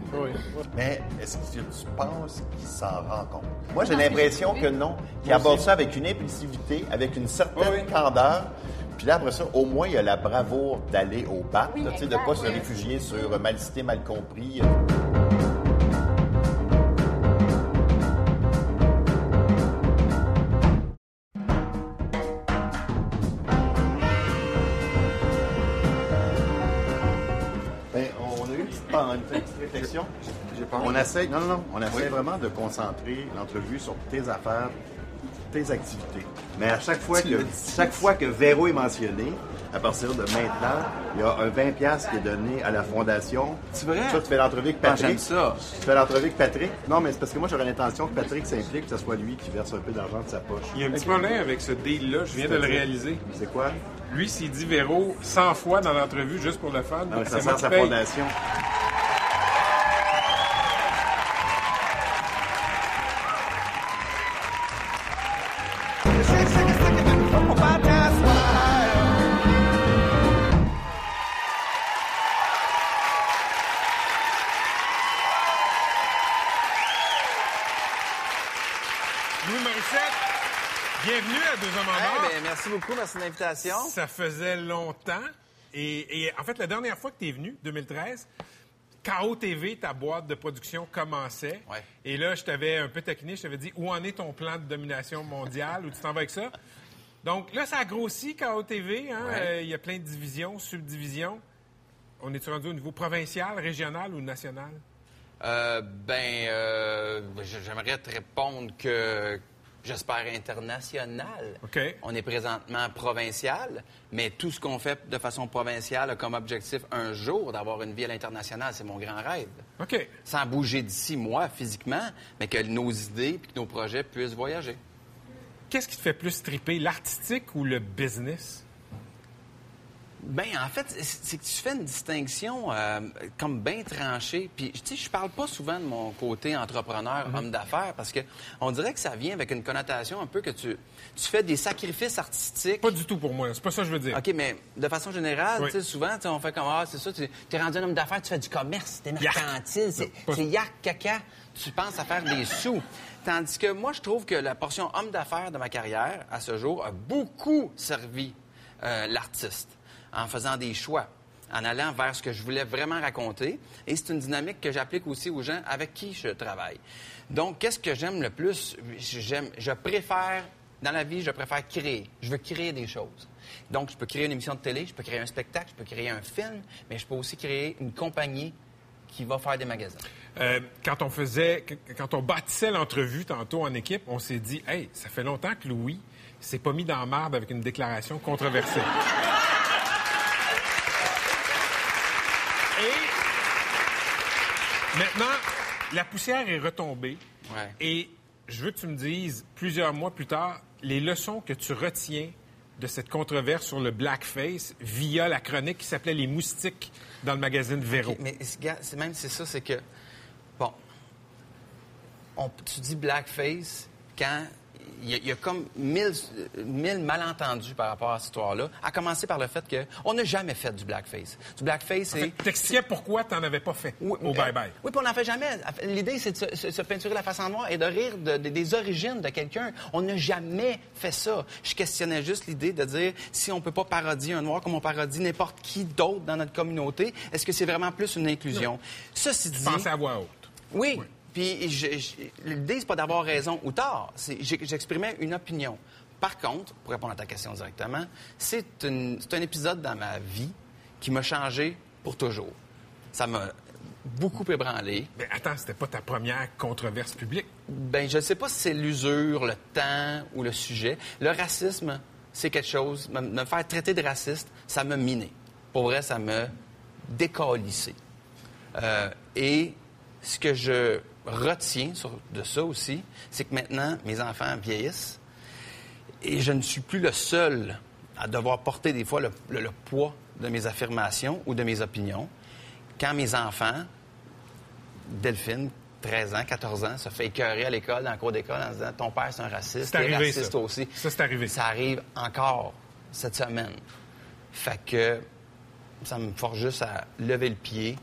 Mais 0.75 1.01
est-ce 1.21 1.37
que 1.37 1.59
tu 1.59 1.63
penses 1.95 2.43
qu'il 2.57 2.67
s'en 2.67 3.01
rend 3.09 3.25
compte? 3.31 3.45
Moi, 3.73 3.85
j'ai 3.85 3.95
l'impression 3.95 4.53
que 4.53 4.67
non. 4.67 4.97
Qu'il 5.23 5.31
aborde 5.31 5.59
ça 5.59 5.71
avec 5.71 5.95
une 5.95 6.05
impulsivité, 6.05 6.85
avec 6.91 7.15
une 7.15 7.27
certaine 7.27 7.85
candeur. 7.85 8.43
Puis 9.01 9.07
là, 9.07 9.15
après 9.15 9.31
ça, 9.31 9.45
au 9.53 9.65
moins, 9.65 9.87
il 9.87 9.93
y 9.93 9.97
a 9.97 10.03
la 10.03 10.15
bravoure 10.15 10.79
d'aller 10.91 11.25
au 11.25 11.43
là, 11.51 11.91
tu 11.93 11.97
sais, 11.97 12.05
de 12.05 12.15
ne 12.15 12.23
pas 12.23 12.35
se 12.35 12.45
réfugier 12.45 12.99
sur 12.99 13.33
euh, 13.33 13.39
mal 13.39 13.57
cité, 13.57 13.81
mal 13.81 14.03
compris. 14.03 14.61
Ben, 27.93 28.05
on 28.21 28.45
a 28.49 28.53
eu 28.55 28.59
une 28.61 28.67
petite, 28.67 28.87
pen- 28.87 29.15
une 29.15 29.21
petite 29.21 29.59
réflexion. 29.59 30.05
On 30.85 30.95
essaie, 30.95 31.27
non, 31.27 31.41
non, 31.41 31.47
non, 31.47 31.63
on 31.73 31.81
essaie 31.81 32.07
vraiment 32.07 32.37
de 32.37 32.47
concentrer 32.47 33.27
l'entrevue 33.35 33.79
sur 33.79 33.95
tes 34.09 34.29
affaires, 34.29 34.69
tes 35.51 35.71
activités. 35.71 36.25
Mais 36.59 36.69
à 36.69 36.79
chaque 36.79 36.99
fois 37.01 37.21
que, 37.21 37.45
chaque 37.75 37.91
fois 37.91 38.13
que 38.13 38.25
Véro 38.25 38.67
est 38.67 38.73
mentionné, 38.73 39.33
à 39.73 39.79
partir 39.79 40.13
de 40.13 40.21
maintenant, 40.23 40.83
il 41.15 41.21
y 41.21 41.23
a 41.23 41.33
un 41.37 41.47
20$ 41.49 41.71
piastres 41.73 42.09
qui 42.11 42.17
est 42.17 42.19
donné 42.19 42.61
à 42.61 42.71
la 42.71 42.83
fondation. 42.83 43.55
C'est 43.71 43.85
vrai? 43.85 43.99
Ça, 44.11 44.19
tu 44.19 44.27
fais 44.27 44.35
l'entrevue 44.37 44.59
avec 44.69 44.77
Ah, 44.83 44.87
Patrick. 44.89 45.07
j'aime 45.07 45.17
ça. 45.17 45.55
Tu 45.79 45.85
fais 45.85 45.95
l'entrevue 45.95 46.17
avec 46.19 46.37
Patrick. 46.37 46.71
Non, 46.89 46.99
mais 46.99 47.11
c'est 47.13 47.19
parce 47.19 47.31
que 47.31 47.39
moi, 47.39 47.47
j'aurais 47.49 47.63
l'intention 47.65 48.07
que 48.07 48.13
Patrick 48.13 48.45
s'implique, 48.45 48.85
que 48.87 48.97
ce 48.97 49.03
soit 49.03 49.15
lui 49.15 49.35
qui 49.37 49.49
verse 49.49 49.73
un 49.73 49.77
peu 49.79 49.91
d'argent 49.93 50.19
de 50.25 50.29
sa 50.29 50.39
poche. 50.39 50.63
Il 50.75 50.81
y 50.81 50.83
a 50.83 50.87
un 50.87 50.91
petit 50.91 51.05
problème 51.05 51.39
avec 51.39 51.61
ce 51.61 51.71
deal-là, 51.71 52.25
je 52.25 52.35
viens 52.35 52.49
de 52.49 52.55
le 52.55 52.61
réaliser. 52.67 53.17
C'est 53.33 53.51
quoi? 53.51 53.71
Lui, 54.13 54.27
s'il 54.27 54.51
dit 54.51 54.65
Véro 54.65 55.15
100 55.21 55.53
fois 55.53 55.79
dans 55.79 55.93
l'entrevue 55.93 56.41
juste 56.41 56.59
pour 56.59 56.71
le 56.73 56.81
fun, 56.81 57.07
ça 57.25 57.39
sert 57.39 57.57
sa 57.57 57.71
fondation. 57.71 58.25
Louis 79.47 79.59
Morissette, 79.63 80.13
bienvenue 81.03 81.43
à 81.51 81.57
Deux 81.57 81.67
Hommes 81.79 81.87
en 81.89 82.15
or. 82.15 82.29
ben, 82.29 82.43
merci 82.43 82.69
beaucoup, 82.69 82.93
merci 82.95 83.17
de 83.17 83.21
l'invitation. 83.23 83.75
Ça 83.89 84.07
faisait 84.07 84.57
longtemps. 84.57 85.21
Et, 85.73 86.25
et 86.25 86.31
en 86.39 86.43
fait, 86.43 86.57
la 86.59 86.67
dernière 86.67 86.97
fois 86.97 87.11
que 87.11 87.17
tu 87.19 87.29
es 87.29 87.31
venu, 87.31 87.57
2013, 87.63 88.27
KO 89.03 89.35
TV, 89.35 89.77
ta 89.77 89.93
boîte 89.93 90.27
de 90.27 90.35
production 90.35 90.87
commençait. 90.91 91.61
Ouais. 91.69 91.83
Et 92.05 92.17
là, 92.17 92.35
je 92.35 92.43
t'avais 92.43 92.77
un 92.77 92.87
peu 92.87 93.01
taquiné, 93.01 93.35
je 93.35 93.41
t'avais 93.43 93.57
dit 93.57 93.71
où 93.75 93.89
en 93.89 94.03
est 94.03 94.17
ton 94.17 94.31
plan 94.31 94.57
de 94.57 94.63
domination 94.65 95.23
mondiale, 95.23 95.85
où 95.87 95.89
tu 95.89 95.99
t'en 95.99 96.13
vas 96.13 96.19
avec 96.19 96.29
ça? 96.29 96.51
Donc 97.23 97.53
là, 97.53 97.65
ça 97.65 97.77
a 97.79 97.85
grossi, 97.85 98.35
KO 98.35 98.61
TV. 98.63 99.11
hein. 99.11 99.25
Ouais. 99.27 99.35
Euh, 99.39 99.61
Il 99.61 99.69
y 99.69 99.73
a 99.73 99.77
plein 99.79 99.97
de 99.97 100.03
divisions, 100.03 100.59
subdivisions. 100.59 101.39
On 102.21 102.31
est 102.33 102.45
rendu 102.47 102.67
au 102.67 102.73
niveau 102.73 102.91
provincial, 102.91 103.57
régional 103.59 104.13
ou 104.13 104.21
national? 104.21 104.69
Euh, 105.43 105.81
ben, 105.81 106.47
euh, 106.47 107.21
j'aimerais 107.43 107.97
te 107.97 108.09
répondre 108.11 108.71
que 108.77 109.39
j'espère 109.83 110.25
international. 110.33 111.59
On 112.03 112.13
est 112.13 112.21
présentement 112.21 112.89
provincial, 112.93 113.83
mais 114.11 114.29
tout 114.29 114.51
ce 114.51 114.59
qu'on 114.59 114.77
fait 114.77 115.09
de 115.09 115.17
façon 115.17 115.47
provinciale 115.47 116.11
a 116.11 116.15
comme 116.15 116.35
objectif 116.35 116.83
un 116.91 117.13
jour 117.13 117.51
d'avoir 117.51 117.81
une 117.81 117.93
vie 117.93 118.05
à 118.05 118.07
l'international. 118.07 118.73
C'est 118.73 118.83
mon 118.83 118.99
grand 118.99 119.21
rêve. 119.21 119.47
OK. 119.79 120.07
Sans 120.23 120.45
bouger 120.45 120.83
d'ici, 120.83 121.17
moi, 121.17 121.49
physiquement, 121.49 122.09
mais 122.39 122.47
que 122.47 122.61
nos 122.61 122.91
idées 122.91 123.29
et 123.29 123.39
que 123.39 123.55
nos 123.55 123.65
projets 123.65 124.03
puissent 124.03 124.35
voyager. 124.35 124.77
Qu'est-ce 125.69 125.87
qui 125.87 125.95
te 125.95 126.01
fait 126.01 126.13
plus 126.13 126.43
triper, 126.43 126.79
l'artistique 126.79 127.55
ou 127.55 127.63
le 127.63 127.79
business? 127.79 128.65
Ben, 130.23 130.45
en 130.63 130.67
fait, 130.69 130.85
c'est 131.01 131.37
que 131.37 131.43
tu 131.43 131.51
fais 131.51 131.73
une 131.73 131.83
distinction 131.83 132.71
euh, 132.71 132.99
comme 133.39 133.59
bien 133.59 133.83
tranchée. 133.83 134.49
Puis, 134.55 134.71
tu 134.71 134.79
sais, 134.83 134.95
je 134.95 135.09
parle 135.09 135.29
pas 135.31 135.47
souvent 135.47 135.79
de 135.79 135.85
mon 135.85 136.11
côté 136.11 136.55
entrepreneur, 136.55 137.27
Mhm. 137.29 137.35
homme 137.35 137.51
d'affaires, 137.51 137.93
parce 137.97 138.11
que 138.11 138.19
on 138.59 138.71
dirait 138.71 138.93
que 138.93 138.99
ça 138.99 139.15
vient 139.15 139.33
avec 139.33 139.49
une 139.51 139.63
connotation 139.63 140.21
un 140.21 140.27
peu 140.27 140.41
que 140.41 140.51
tu, 140.51 140.77
tu 141.15 141.23
fais 141.27 141.41
des 141.41 141.57
sacrifices 141.57 142.19
artistiques. 142.19 142.81
Pas 142.81 142.91
du 142.91 143.05
tout 143.05 143.17
pour 143.17 143.33
moi. 143.33 143.49
C'est 143.53 143.63
pas 143.63 143.71
ça 143.71 143.81
que 143.81 143.87
je 143.87 143.93
veux 143.93 143.99
dire. 143.99 144.15
OK, 144.17 144.31
mais 144.35 144.57
de 144.77 144.87
façon 144.87 145.11
générale, 145.11 145.63
Oui. 145.63 145.71
tu 145.71 145.79
sais, 145.79 145.81
souvent, 145.81 146.15
on 146.25 146.39
fait 146.39 146.51
comme, 146.53 146.67
ah, 146.67 146.83
c'est 146.87 146.99
ça, 146.99 147.11
tu 147.11 147.23
es 147.51 147.59
rendu 147.61 147.77
un 147.79 147.83
homme 147.83 147.93
d'affaires, 147.95 148.21
tu 148.21 148.29
fais 148.29 148.39
du 148.39 148.49
commerce, 148.49 149.01
t'es 149.03 149.11
mercantile, 149.13 149.91
c'est 149.91 150.11
pas- 150.25 150.33
yak, 150.37 150.71
caca, 150.83 151.19
tu 151.55 151.71
penses 151.71 151.97
à 151.97 152.05
faire 152.05 152.23
des 152.23 152.45
sous. 152.45 152.81
Tandis 153.25 153.57
que 153.57 153.71
moi, 153.71 153.91
je 153.91 154.01
trouve 154.01 154.25
que 154.25 154.35
la 154.35 154.53
portion 154.55 154.91
homme 154.95 155.09
d'affaires 155.09 155.51
de 155.51 155.57
ma 155.57 155.69
carrière, 155.69 156.25
à 156.31 156.39
ce 156.39 156.57
jour, 156.57 156.85
a 156.85 156.91
beaucoup 156.91 157.71
servi 157.75 158.33
euh, 158.83 159.05
l'artiste 159.07 159.69
en 160.13 160.27
faisant 160.27 160.57
des 160.57 160.73
choix 160.73 161.07
en 161.53 161.65
allant 161.65 161.91
vers 161.91 162.15
ce 162.15 162.23
que 162.23 162.31
je 162.31 162.41
voulais 162.43 162.63
vraiment 162.63 163.01
raconter. 163.01 163.59
Et 163.85 163.95
c'est 163.97 164.13
une 164.13 164.19
dynamique 164.19 164.61
que 164.61 164.71
j'applique 164.71 165.05
aussi 165.07 165.29
aux 165.29 165.41
gens 165.41 165.61
avec 165.65 165.93
qui 165.93 166.13
je 166.13 166.29
travaille. 166.29 166.79
Donc, 167.29 167.59
qu'est-ce 167.59 167.79
que 167.79 167.93
j'aime 167.93 168.21
le 168.21 168.29
plus? 168.29 168.77
J'aime, 168.97 169.49
je 169.57 169.71
préfère, 169.73 170.45
dans 170.81 170.91
la 170.91 171.03
vie, 171.03 171.21
je 171.21 171.31
préfère 171.31 171.67
créer. 171.67 172.09
Je 172.21 172.29
veux 172.29 172.37
créer 172.37 172.71
des 172.71 172.87
choses. 172.87 173.27
Donc, 173.69 173.91
je 173.91 173.97
peux 173.97 174.05
créer 174.05 174.25
une 174.27 174.31
émission 174.31 174.53
de 174.53 174.59
télé, 174.59 174.85
je 174.85 174.93
peux 174.93 175.03
créer 175.03 175.19
un 175.19 175.25
spectacle, 175.25 175.67
je 175.71 175.75
peux 175.75 175.83
créer 175.83 176.09
un 176.09 176.21
film, 176.21 176.61
mais 176.89 176.97
je 176.97 177.05
peux 177.05 177.15
aussi 177.15 177.35
créer 177.35 177.75
une 177.81 177.91
compagnie 177.91 178.53
qui 179.09 179.25
va 179.25 179.37
faire 179.37 179.57
des 179.57 179.65
magasins. 179.65 179.97
Euh, 180.39 180.61
quand 180.85 181.01
on 181.01 181.09
faisait, 181.09 181.65
qu- 181.67 181.77
quand 181.97 182.13
on 182.13 182.21
bâtissait 182.21 182.71
l'entrevue 182.71 183.25
tantôt 183.25 183.63
en 183.63 183.73
équipe, 183.73 184.03
on 184.07 184.19
s'est 184.19 184.39
dit, 184.39 184.63
hey, 184.69 184.89
ça 184.93 185.09
fait 185.09 185.23
longtemps 185.23 185.51
que 185.61 185.67
Louis 185.67 185.99
s'est 186.39 186.59
pas 186.59 186.71
mis 186.71 186.85
dans 186.85 186.97
la 186.97 187.05
marde 187.05 187.35
avec 187.35 187.49
une 187.51 187.59
déclaration 187.59 188.19
controversée. 188.19 188.79
Et 192.79 192.83
maintenant, 194.97 195.31
la 195.93 196.03
poussière 196.05 196.47
est 196.49 196.59
retombée. 196.59 197.17
Ouais. 197.53 197.69
Et 197.79 198.09
je 198.47 198.63
veux 198.63 198.71
que 198.71 198.79
tu 198.79 198.87
me 198.87 198.95
dises, 198.95 199.45
plusieurs 199.55 199.93
mois 199.93 200.11
plus 200.11 200.27
tard, 200.27 200.61
les 200.81 200.99
leçons 200.99 201.41
que 201.41 201.53
tu 201.53 201.73
retiens 201.73 202.31
de 202.79 202.87
cette 202.87 203.09
controverse 203.09 203.65
sur 203.67 203.79
le 203.79 203.91
blackface 203.91 204.73
via 204.79 205.27
la 205.27 205.39
chronique 205.39 205.77
qui 205.79 205.85
s'appelait 205.85 206.13
Les 206.15 206.25
moustiques 206.27 206.91
dans 207.23 207.33
le 207.33 207.39
magazine 207.39 207.79
Véro. 207.79 208.13
OK, 208.13 208.17
mais 208.21 208.37
même 208.97 209.13
c'est 209.13 209.29
ça, 209.29 209.45
c'est 209.45 209.61
que 209.61 209.79
bon, 210.57 210.73
on- 212.37 212.49
tu 212.65 212.79
dis 212.79 212.95
blackface 212.95 213.87
quand 214.17 214.45
il 215.03 215.09
y, 215.09 215.13
a, 215.15 215.17
il 215.17 215.25
y 215.27 215.31
a 215.31 215.35
comme 215.35 215.65
mille, 215.75 216.11
mille 216.63 216.99
malentendus 216.99 217.73
par 217.73 217.89
rapport 217.89 218.11
à 218.11 218.19
cette 218.19 218.27
histoire-là, 218.27 218.69
à 218.83 218.91
commencer 218.91 219.25
par 219.25 219.39
le 219.39 219.47
fait 219.47 219.63
qu'on 220.03 220.13
n'a 220.13 220.23
jamais 220.23 220.53
fait 220.53 220.75
du 220.75 220.85
blackface. 220.85 221.37
Du 221.57 221.63
blackface, 221.63 222.09
c'est... 222.09 222.29
T'expliquais 222.37 222.83
pourquoi 222.83 223.23
tu 223.23 223.33
n'en 223.33 223.41
avais 223.43 223.59
pas 223.59 223.73
fait 223.73 223.95
au 223.99 224.15
Euh, 224.15 224.31
bye-bye. 224.33 224.69
Oui, 224.83 224.91
puis 224.91 224.99
on 224.99 225.01
n'en 225.01 225.13
fait 225.13 225.23
jamais. 225.25 225.47
L'idée, 225.83 226.19
c'est 226.19 226.33
de 226.33 226.37
se, 226.37 226.55
se- 226.55 226.71
se 226.71 226.81
peinturer 226.83 227.13
la 227.15 227.23
face 227.23 227.39
en 227.39 227.49
noir 227.49 227.71
et 227.71 227.77
de 227.79 227.85
rire 227.85 228.17
de- 228.17 228.37
de- 228.37 228.49
des 228.49 228.73
origines 228.75 229.21
de 229.21 229.29
quelqu'un. 229.29 229.71
On 229.93 230.01
n'a 230.03 230.17
jamais 230.17 230.79
fait 230.93 231.11
ça. 231.11 231.45
Je 231.63 231.73
questionnais 231.73 232.21
juste 232.21 232.45
l'idée 232.47 232.71
de 232.73 232.85
dire 232.85 233.13
si 233.31 233.51
on 233.51 233.59
peut 233.59 233.71
pas 233.71 233.85
parodier 233.85 234.33
un 234.33 234.41
noir 234.43 234.61
comme 234.61 234.75
on 234.75 234.81
parodie 234.81 235.19
n'importe 235.19 235.59
qui 235.61 235.83
d'autre 235.83 236.21
dans 236.21 236.35
notre 236.37 236.53
communauté, 236.53 237.13
est-ce 237.31 237.45
que 237.45 237.51
c'est 237.51 237.65
vraiment 237.65 237.91
plus 237.91 238.15
une 238.17 238.27
inclusion? 238.27 238.79
Ceci 239.15 239.49
dit... 239.49 239.63
Pensez 239.63 239.87
à 239.89 239.95
voix 239.95 240.19
haute. 240.19 240.27
Oui. 240.73 240.99
Puis 241.33 241.55
l'idée, 242.45 242.79
c'est 242.79 242.85
pas 242.85 242.95
d'avoir 242.95 243.23
raison 243.23 243.59
ou 243.63 243.71
tort. 243.71 244.13
J'exprimais 244.39 245.15
une 245.19 245.33
opinion. 245.33 245.77
Par 246.19 246.37
contre, 246.37 246.73
pour 246.73 246.91
répondre 246.91 247.13
à 247.13 247.15
ta 247.15 247.25
question 247.25 247.53
directement, 247.53 248.05
c'est 248.37 248.65
un 248.83 249.41
épisode 249.41 249.81
dans 249.81 249.95
ma 249.95 250.19
vie 250.19 250.51
qui 250.99 251.09
m'a 251.09 251.21
changé 251.21 251.77
pour 252.03 252.15
toujours. 252.15 252.53
Ça 253.11 253.27
m'a 253.27 253.49
beaucoup 254.05 254.49
ébranlé. 254.51 255.07
Mais 255.17 255.27
attends, 255.31 255.57
c'était 255.57 255.73
pas 255.73 255.87
ta 255.87 256.01
première 256.01 256.55
controverse 256.57 257.13
publique? 257.13 257.45
Ben, 257.67 258.09
je 258.09 258.17
ne 258.17 258.21
sais 258.21 258.35
pas 258.35 258.49
si 258.49 258.55
c'est 258.55 258.73
l'usure, 258.73 259.45
le 259.45 259.55
temps 259.73 260.21
ou 260.35 260.43
le 260.43 260.51
sujet. 260.51 260.97
Le 261.19 261.29
racisme, 261.29 261.99
c'est 262.33 262.49
quelque 262.49 262.67
chose. 262.67 263.09
Me, 263.09 263.21
me 263.21 263.45
faire 263.45 263.67
traiter 263.67 263.93
de 263.93 264.01
raciste, 264.01 264.47
ça 264.67 264.83
m'a 264.83 264.97
miné. 264.97 265.31
Pour 265.73 265.83
vrai, 265.83 266.01
ça 266.01 266.19
m'a 266.19 266.47
décalissé. 267.09 267.95
Euh, 268.81 269.09
et 269.35 269.73
ce 270.21 270.39
que 270.39 270.53
je 270.53 270.99
retiens 271.25 271.93
sur- 271.93 272.19
de 272.33 272.43
ça 272.43 272.63
aussi, 272.63 273.03
c'est 273.29 273.43
que 273.45 273.53
maintenant, 273.55 273.97
mes 274.05 274.19
enfants 274.21 274.55
vieillissent 274.61 275.19
et 276.23 276.39
je 276.41 276.51
ne 276.51 276.61
suis 276.61 276.81
plus 276.81 276.99
le 276.99 277.11
seul 277.11 277.77
à 278.17 278.27
devoir 278.27 278.59
porter 278.59 278.93
des 278.93 279.05
fois 279.05 279.21
le, 279.21 279.31
le- 279.49 279.61
le 279.61 279.71
poids 279.85 280.13
de 280.39 280.47
mes 280.49 280.65
affirmations 280.65 281.41
ou 281.45 281.53
de 281.55 281.63
mes 281.63 281.81
opinions. 281.81 282.27
Quand 282.99 283.13
mes 283.13 283.33
enfants, 283.35 283.83
Delphine, 285.09 285.69
13 286.01 286.33
ans, 286.35 286.43
14 286.47 286.83
ans, 286.83 286.97
se 286.97 287.09
fait 287.09 287.27
écœurer 287.27 287.65
à 287.65 287.69
l'école, 287.69 288.03
dans 288.03 288.11
le 288.11 288.17
cours 288.17 288.31
d'école, 288.31 288.61
en 288.61 288.71
disant 288.71 288.91
Ton 288.97 289.11
père, 289.11 289.27
c'est 289.31 289.41
un 289.41 289.47
raciste, 289.49 289.91
C'est 289.93 290.07
t'es 290.07 290.15
raciste 290.15 290.51
ça. 290.51 290.57
aussi. 290.57 290.87
Ça, 290.95 291.09
c'est 291.09 291.21
arrivé. 291.21 291.47
Ça 291.47 291.65
arrive 291.65 292.01
encore 292.15 292.73
cette 293.11 293.35
semaine. 293.35 293.73
Fait 294.51 294.79
que 294.85 295.21
ça 296.03 296.17
me 296.17 296.31
force 296.33 296.57
juste 296.57 296.81
à 296.81 297.05
lever 297.19 297.49
le 297.49 297.55
pied, 297.55 297.97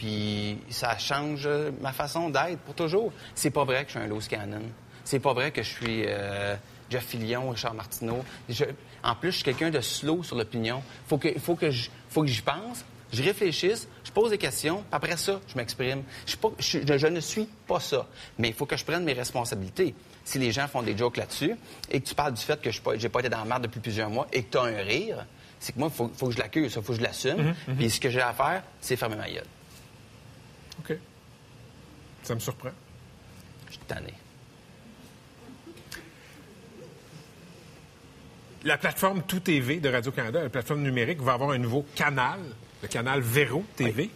puis 0.00 0.56
ça 0.70 0.96
change 0.96 1.46
ma 1.82 1.92
façon 1.92 2.30
d'être 2.30 2.58
pour 2.60 2.74
toujours. 2.74 3.12
C'est 3.34 3.50
pas 3.50 3.64
vrai 3.64 3.84
que 3.84 3.90
je 3.92 3.98
suis 3.98 4.06
un 4.06 4.08
loose 4.08 4.28
cannon. 4.28 4.62
C'est 5.04 5.18
pas 5.20 5.34
vrai 5.34 5.50
que 5.50 5.62
je 5.62 5.68
suis 5.68 6.04
euh, 6.06 6.56
Jeff 6.88 7.04
Fillion, 7.04 7.50
Richard 7.50 7.74
Martineau. 7.74 8.24
Je- 8.48 8.64
en 9.02 9.14
plus, 9.14 9.30
je 9.32 9.36
suis 9.36 9.44
quelqu'un 9.44 9.68
de 9.68 9.80
slow 9.82 10.22
sur 10.22 10.36
l'opinion. 10.36 10.82
Faut 11.06 11.18
que, 11.18 11.38
faut 11.38 11.54
que 11.54 11.70
je- 11.70 11.90
faut 12.08 12.22
que 12.22 12.28
j'y 12.28 12.40
pense, 12.40 12.82
je 13.12 13.22
réfléchisse, 13.22 13.88
je 14.02 14.10
pose 14.10 14.30
des 14.30 14.38
questions, 14.38 14.76
puis 14.78 14.86
après 14.92 15.18
ça, 15.18 15.38
je 15.48 15.54
m'exprime. 15.58 16.02
Je, 16.24 16.36
je 16.58 16.96
je- 16.98 17.06
ne 17.06 17.20
suis 17.20 17.46
pas 17.66 17.80
ça, 17.80 18.06
mais 18.38 18.48
il 18.48 18.54
faut 18.54 18.64
que 18.64 18.78
je 18.78 18.84
prenne 18.86 19.04
mes 19.04 19.12
responsabilités. 19.12 19.94
Si 20.24 20.38
les 20.38 20.50
gens 20.50 20.66
font 20.66 20.80
des 20.82 20.96
jokes 20.96 21.18
là-dessus 21.18 21.56
et 21.90 22.00
que 22.00 22.08
tu 22.08 22.14
parles 22.14 22.32
du 22.32 22.40
fait 22.42 22.58
que 22.62 22.70
je 22.70 22.80
n'ai 23.02 23.08
pas 23.10 23.20
été 23.20 23.28
dans 23.28 23.40
la 23.40 23.44
merde 23.44 23.64
depuis 23.64 23.80
plusieurs 23.80 24.08
mois 24.08 24.28
et 24.32 24.44
que 24.44 24.50
tu 24.52 24.56
as 24.56 24.62
un 24.62 24.76
rire, 24.82 25.26
c'est 25.58 25.74
que 25.74 25.78
moi, 25.78 25.88
il 25.92 25.94
faut, 25.94 26.10
faut 26.16 26.28
que 26.28 26.32
je 26.32 26.38
l'accuse, 26.38 26.72
il 26.74 26.82
faut 26.82 26.92
que 26.94 26.98
je 26.98 27.02
l'assume. 27.02 27.54
Mhm. 27.68 27.76
Puis 27.76 27.90
ce 27.90 28.00
que 28.00 28.08
j'ai 28.08 28.22
à 28.22 28.32
faire, 28.32 28.62
c'est 28.80 28.96
fermer 28.96 29.16
ma 29.16 29.28
gueule. 29.28 29.44
Ça 32.30 32.36
me 32.36 32.40
surprend. 32.40 32.70
Je 33.66 33.72
suis 33.72 33.80
tanné. 33.88 34.14
La 38.62 38.78
plateforme 38.78 39.24
Tout 39.24 39.40
TV 39.40 39.80
de 39.80 39.88
Radio-Canada, 39.88 40.40
la 40.40 40.48
plateforme 40.48 40.82
numérique, 40.82 41.20
va 41.20 41.32
avoir 41.32 41.50
un 41.50 41.58
nouveau 41.58 41.84
canal, 41.96 42.38
le 42.82 42.86
canal 42.86 43.20
Véro 43.20 43.64
TV. 43.74 44.10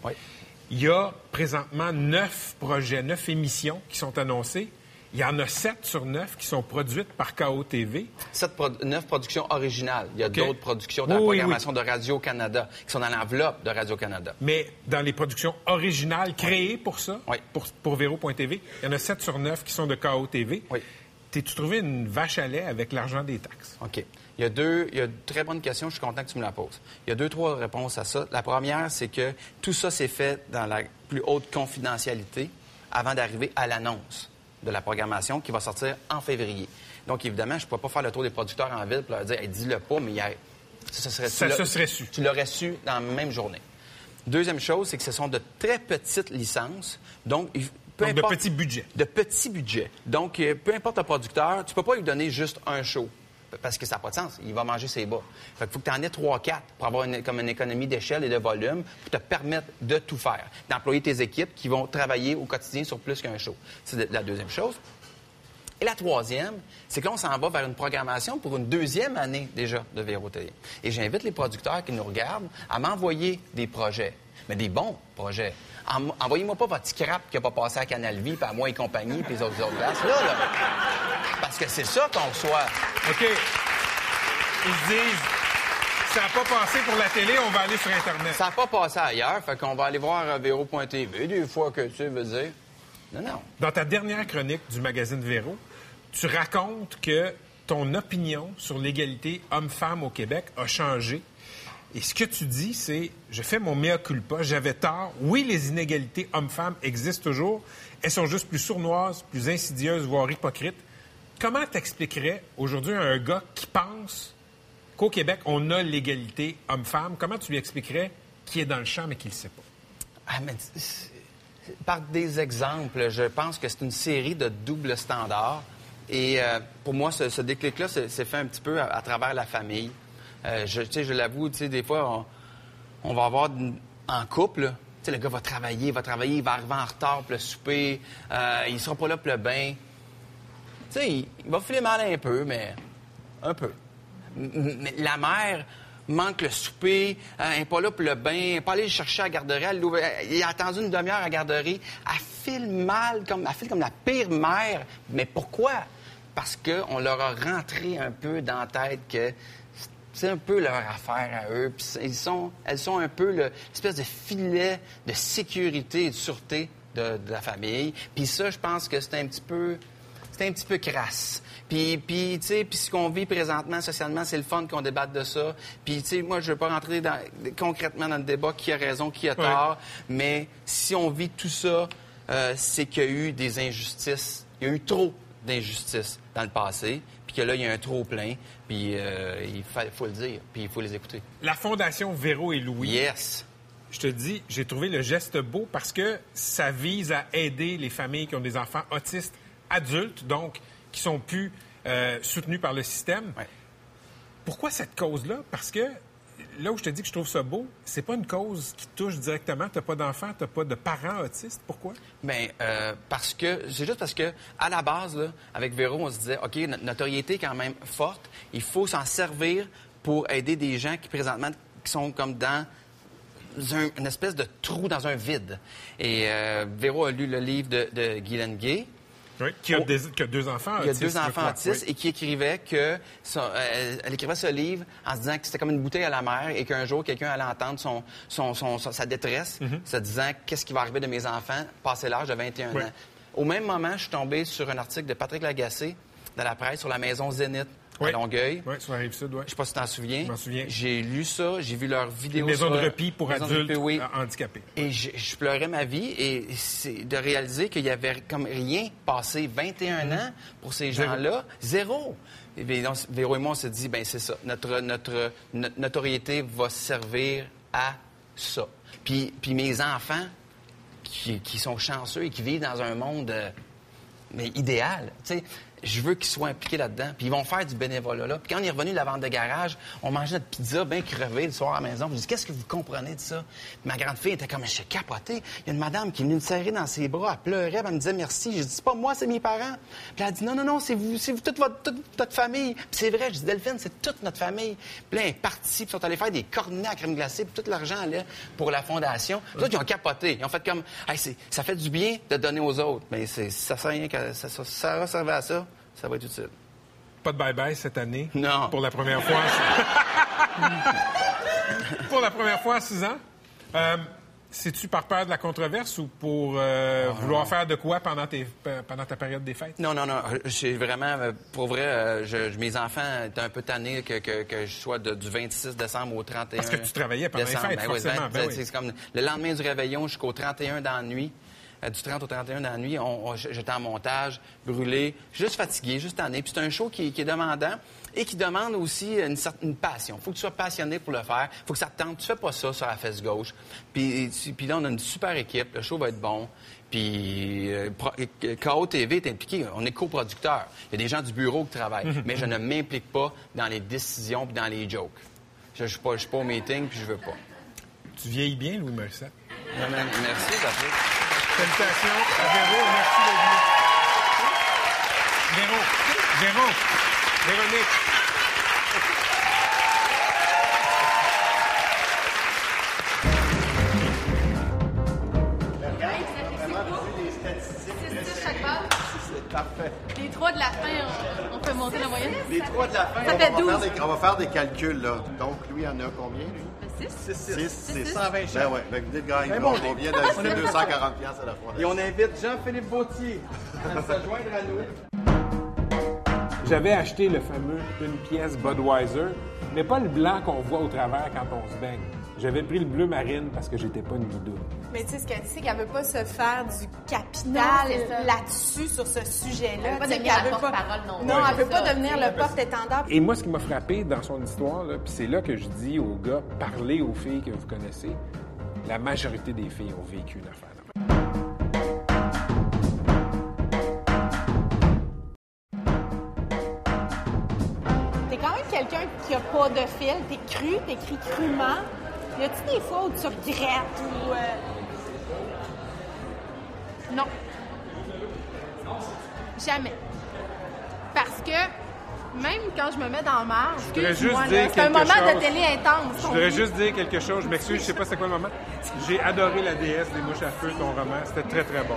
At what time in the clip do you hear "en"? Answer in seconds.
5.24-5.38, 18.88-18.92, 36.10-36.20, 38.72-38.84, 55.90-56.02, 75.86-76.14, 134.08-134.26, 136.74-136.84, 235.04-235.14, 333.72-333.80, 385.86-385.98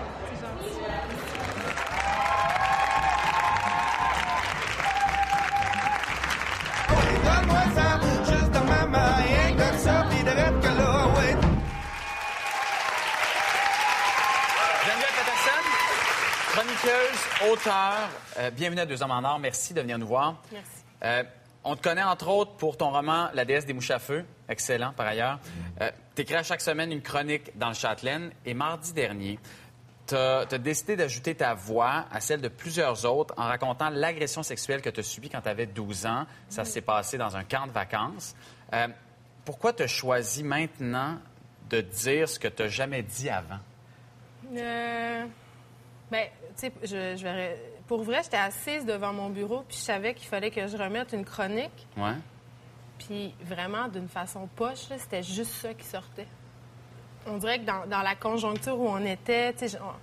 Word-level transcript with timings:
Auteur, 17.46 18.10
euh, 18.40 18.50
bienvenue 18.50 18.82
à 18.82 18.86
Deux 18.86 19.02
Hommes 19.02 19.12
en 19.12 19.24
Or. 19.24 19.40
Merci 19.40 19.74
de 19.74 19.82
venir 19.82 19.98
nous 19.98 20.08
voir. 20.08 20.42
Merci. 20.52 20.70
Euh, 21.04 21.24
on 21.64 21.76
te 21.76 21.82
connaît 21.82 22.04
entre 22.04 22.30
autres 22.30 22.54
pour 22.54 22.78
ton 22.78 22.92
roman 22.92 23.30
La 23.34 23.46
déesse 23.46 23.66
des 23.66 23.74
mouches 23.74 23.92
à 23.92 24.00
feu, 24.00 24.26
excellent 24.50 24.94
par 24.94 25.08
ailleurs. 25.08 25.40
Euh, 25.82 25.92
tu 26.16 26.22
écris 26.24 26.36
à 26.36 26.44
chaque 26.44 26.62
semaine 26.62 26.92
une 26.92 27.02
chronique 27.02 27.58
dans 27.58 27.68
le 27.68 27.74
Châtelaine 27.74 28.32
et 28.46 28.54
mardi 28.54 28.94
dernier, 28.94 29.40
tu 30.08 30.16
as, 30.16 30.46
décidé 30.46 30.96
d'ajouter 30.96 31.36
ta 31.36 31.54
voix 31.54 32.06
à 32.12 32.22
celle 32.22 32.40
de 32.40 32.48
plusieurs 32.48 33.06
autres 33.06 33.34
en 33.38 33.44
racontant 33.44 33.90
l'agression 33.90 34.42
sexuelle 34.42 34.82
que 34.82 34.90
tu 34.90 35.02
as 35.02 35.04
subie 35.04 35.30
quand 35.30 35.42
tu 35.42 35.50
avais 35.50 35.66
12 35.66 36.06
ans. 36.06 36.26
Ça 36.48 36.64
s'est 36.64 36.82
passé 36.82 37.18
dans 37.18 37.36
un 37.36 37.44
camp 37.44 37.68
de 37.68 37.72
vacances. 37.72 38.34
Euh, 38.74 38.88
pourquoi 39.44 39.74
tu 39.74 39.84
as 39.84 39.88
choisi 39.88 40.44
maintenant 40.44 41.20
de 41.70 41.82
dire 41.82 42.30
ce 42.30 42.40
que 42.40 42.48
tu 42.48 42.64
n'as 42.64 42.70
jamais 42.70 43.04
dit 43.04 43.30
avant? 43.30 43.60
Euh, 44.56 45.26
ben, 46.12 46.28
tu 46.60 46.68
sais, 46.68 46.72
je, 46.84 47.18
je 47.18 47.24
vais- 47.24 47.62
pour 47.88 48.04
vrai, 48.04 48.22
j'étais 48.24 48.38
assise 48.38 48.86
devant 48.86 49.14
mon 49.14 49.30
bureau, 49.30 49.64
puis 49.68 49.78
je 49.78 49.82
savais 49.84 50.14
qu'il 50.14 50.28
fallait 50.28 50.52
que 50.52 50.68
je 50.68 50.76
remette 50.78 51.14
une 51.14 51.26
chronique. 51.26 51.88
Ouais. 51.96 52.16
Puis 53.00 53.34
vraiment, 53.44 53.88
d'une 53.88 54.08
façon 54.10 54.48
poche, 54.56 54.88
c'était 54.98 55.24
juste 55.24 55.52
ça 55.54 55.74
qui 55.74 55.86
sortait. 55.86 56.28
On 57.26 57.38
dirait 57.38 57.60
que 57.60 57.66
dans, 57.66 57.86
dans 57.88 58.02
la 58.02 58.16
conjoncture 58.16 58.80
où 58.80 58.88
on 58.88 59.06
était, 59.06 59.54
tu 59.54 59.68
sais, 59.68 59.78
j'en- 59.78 59.96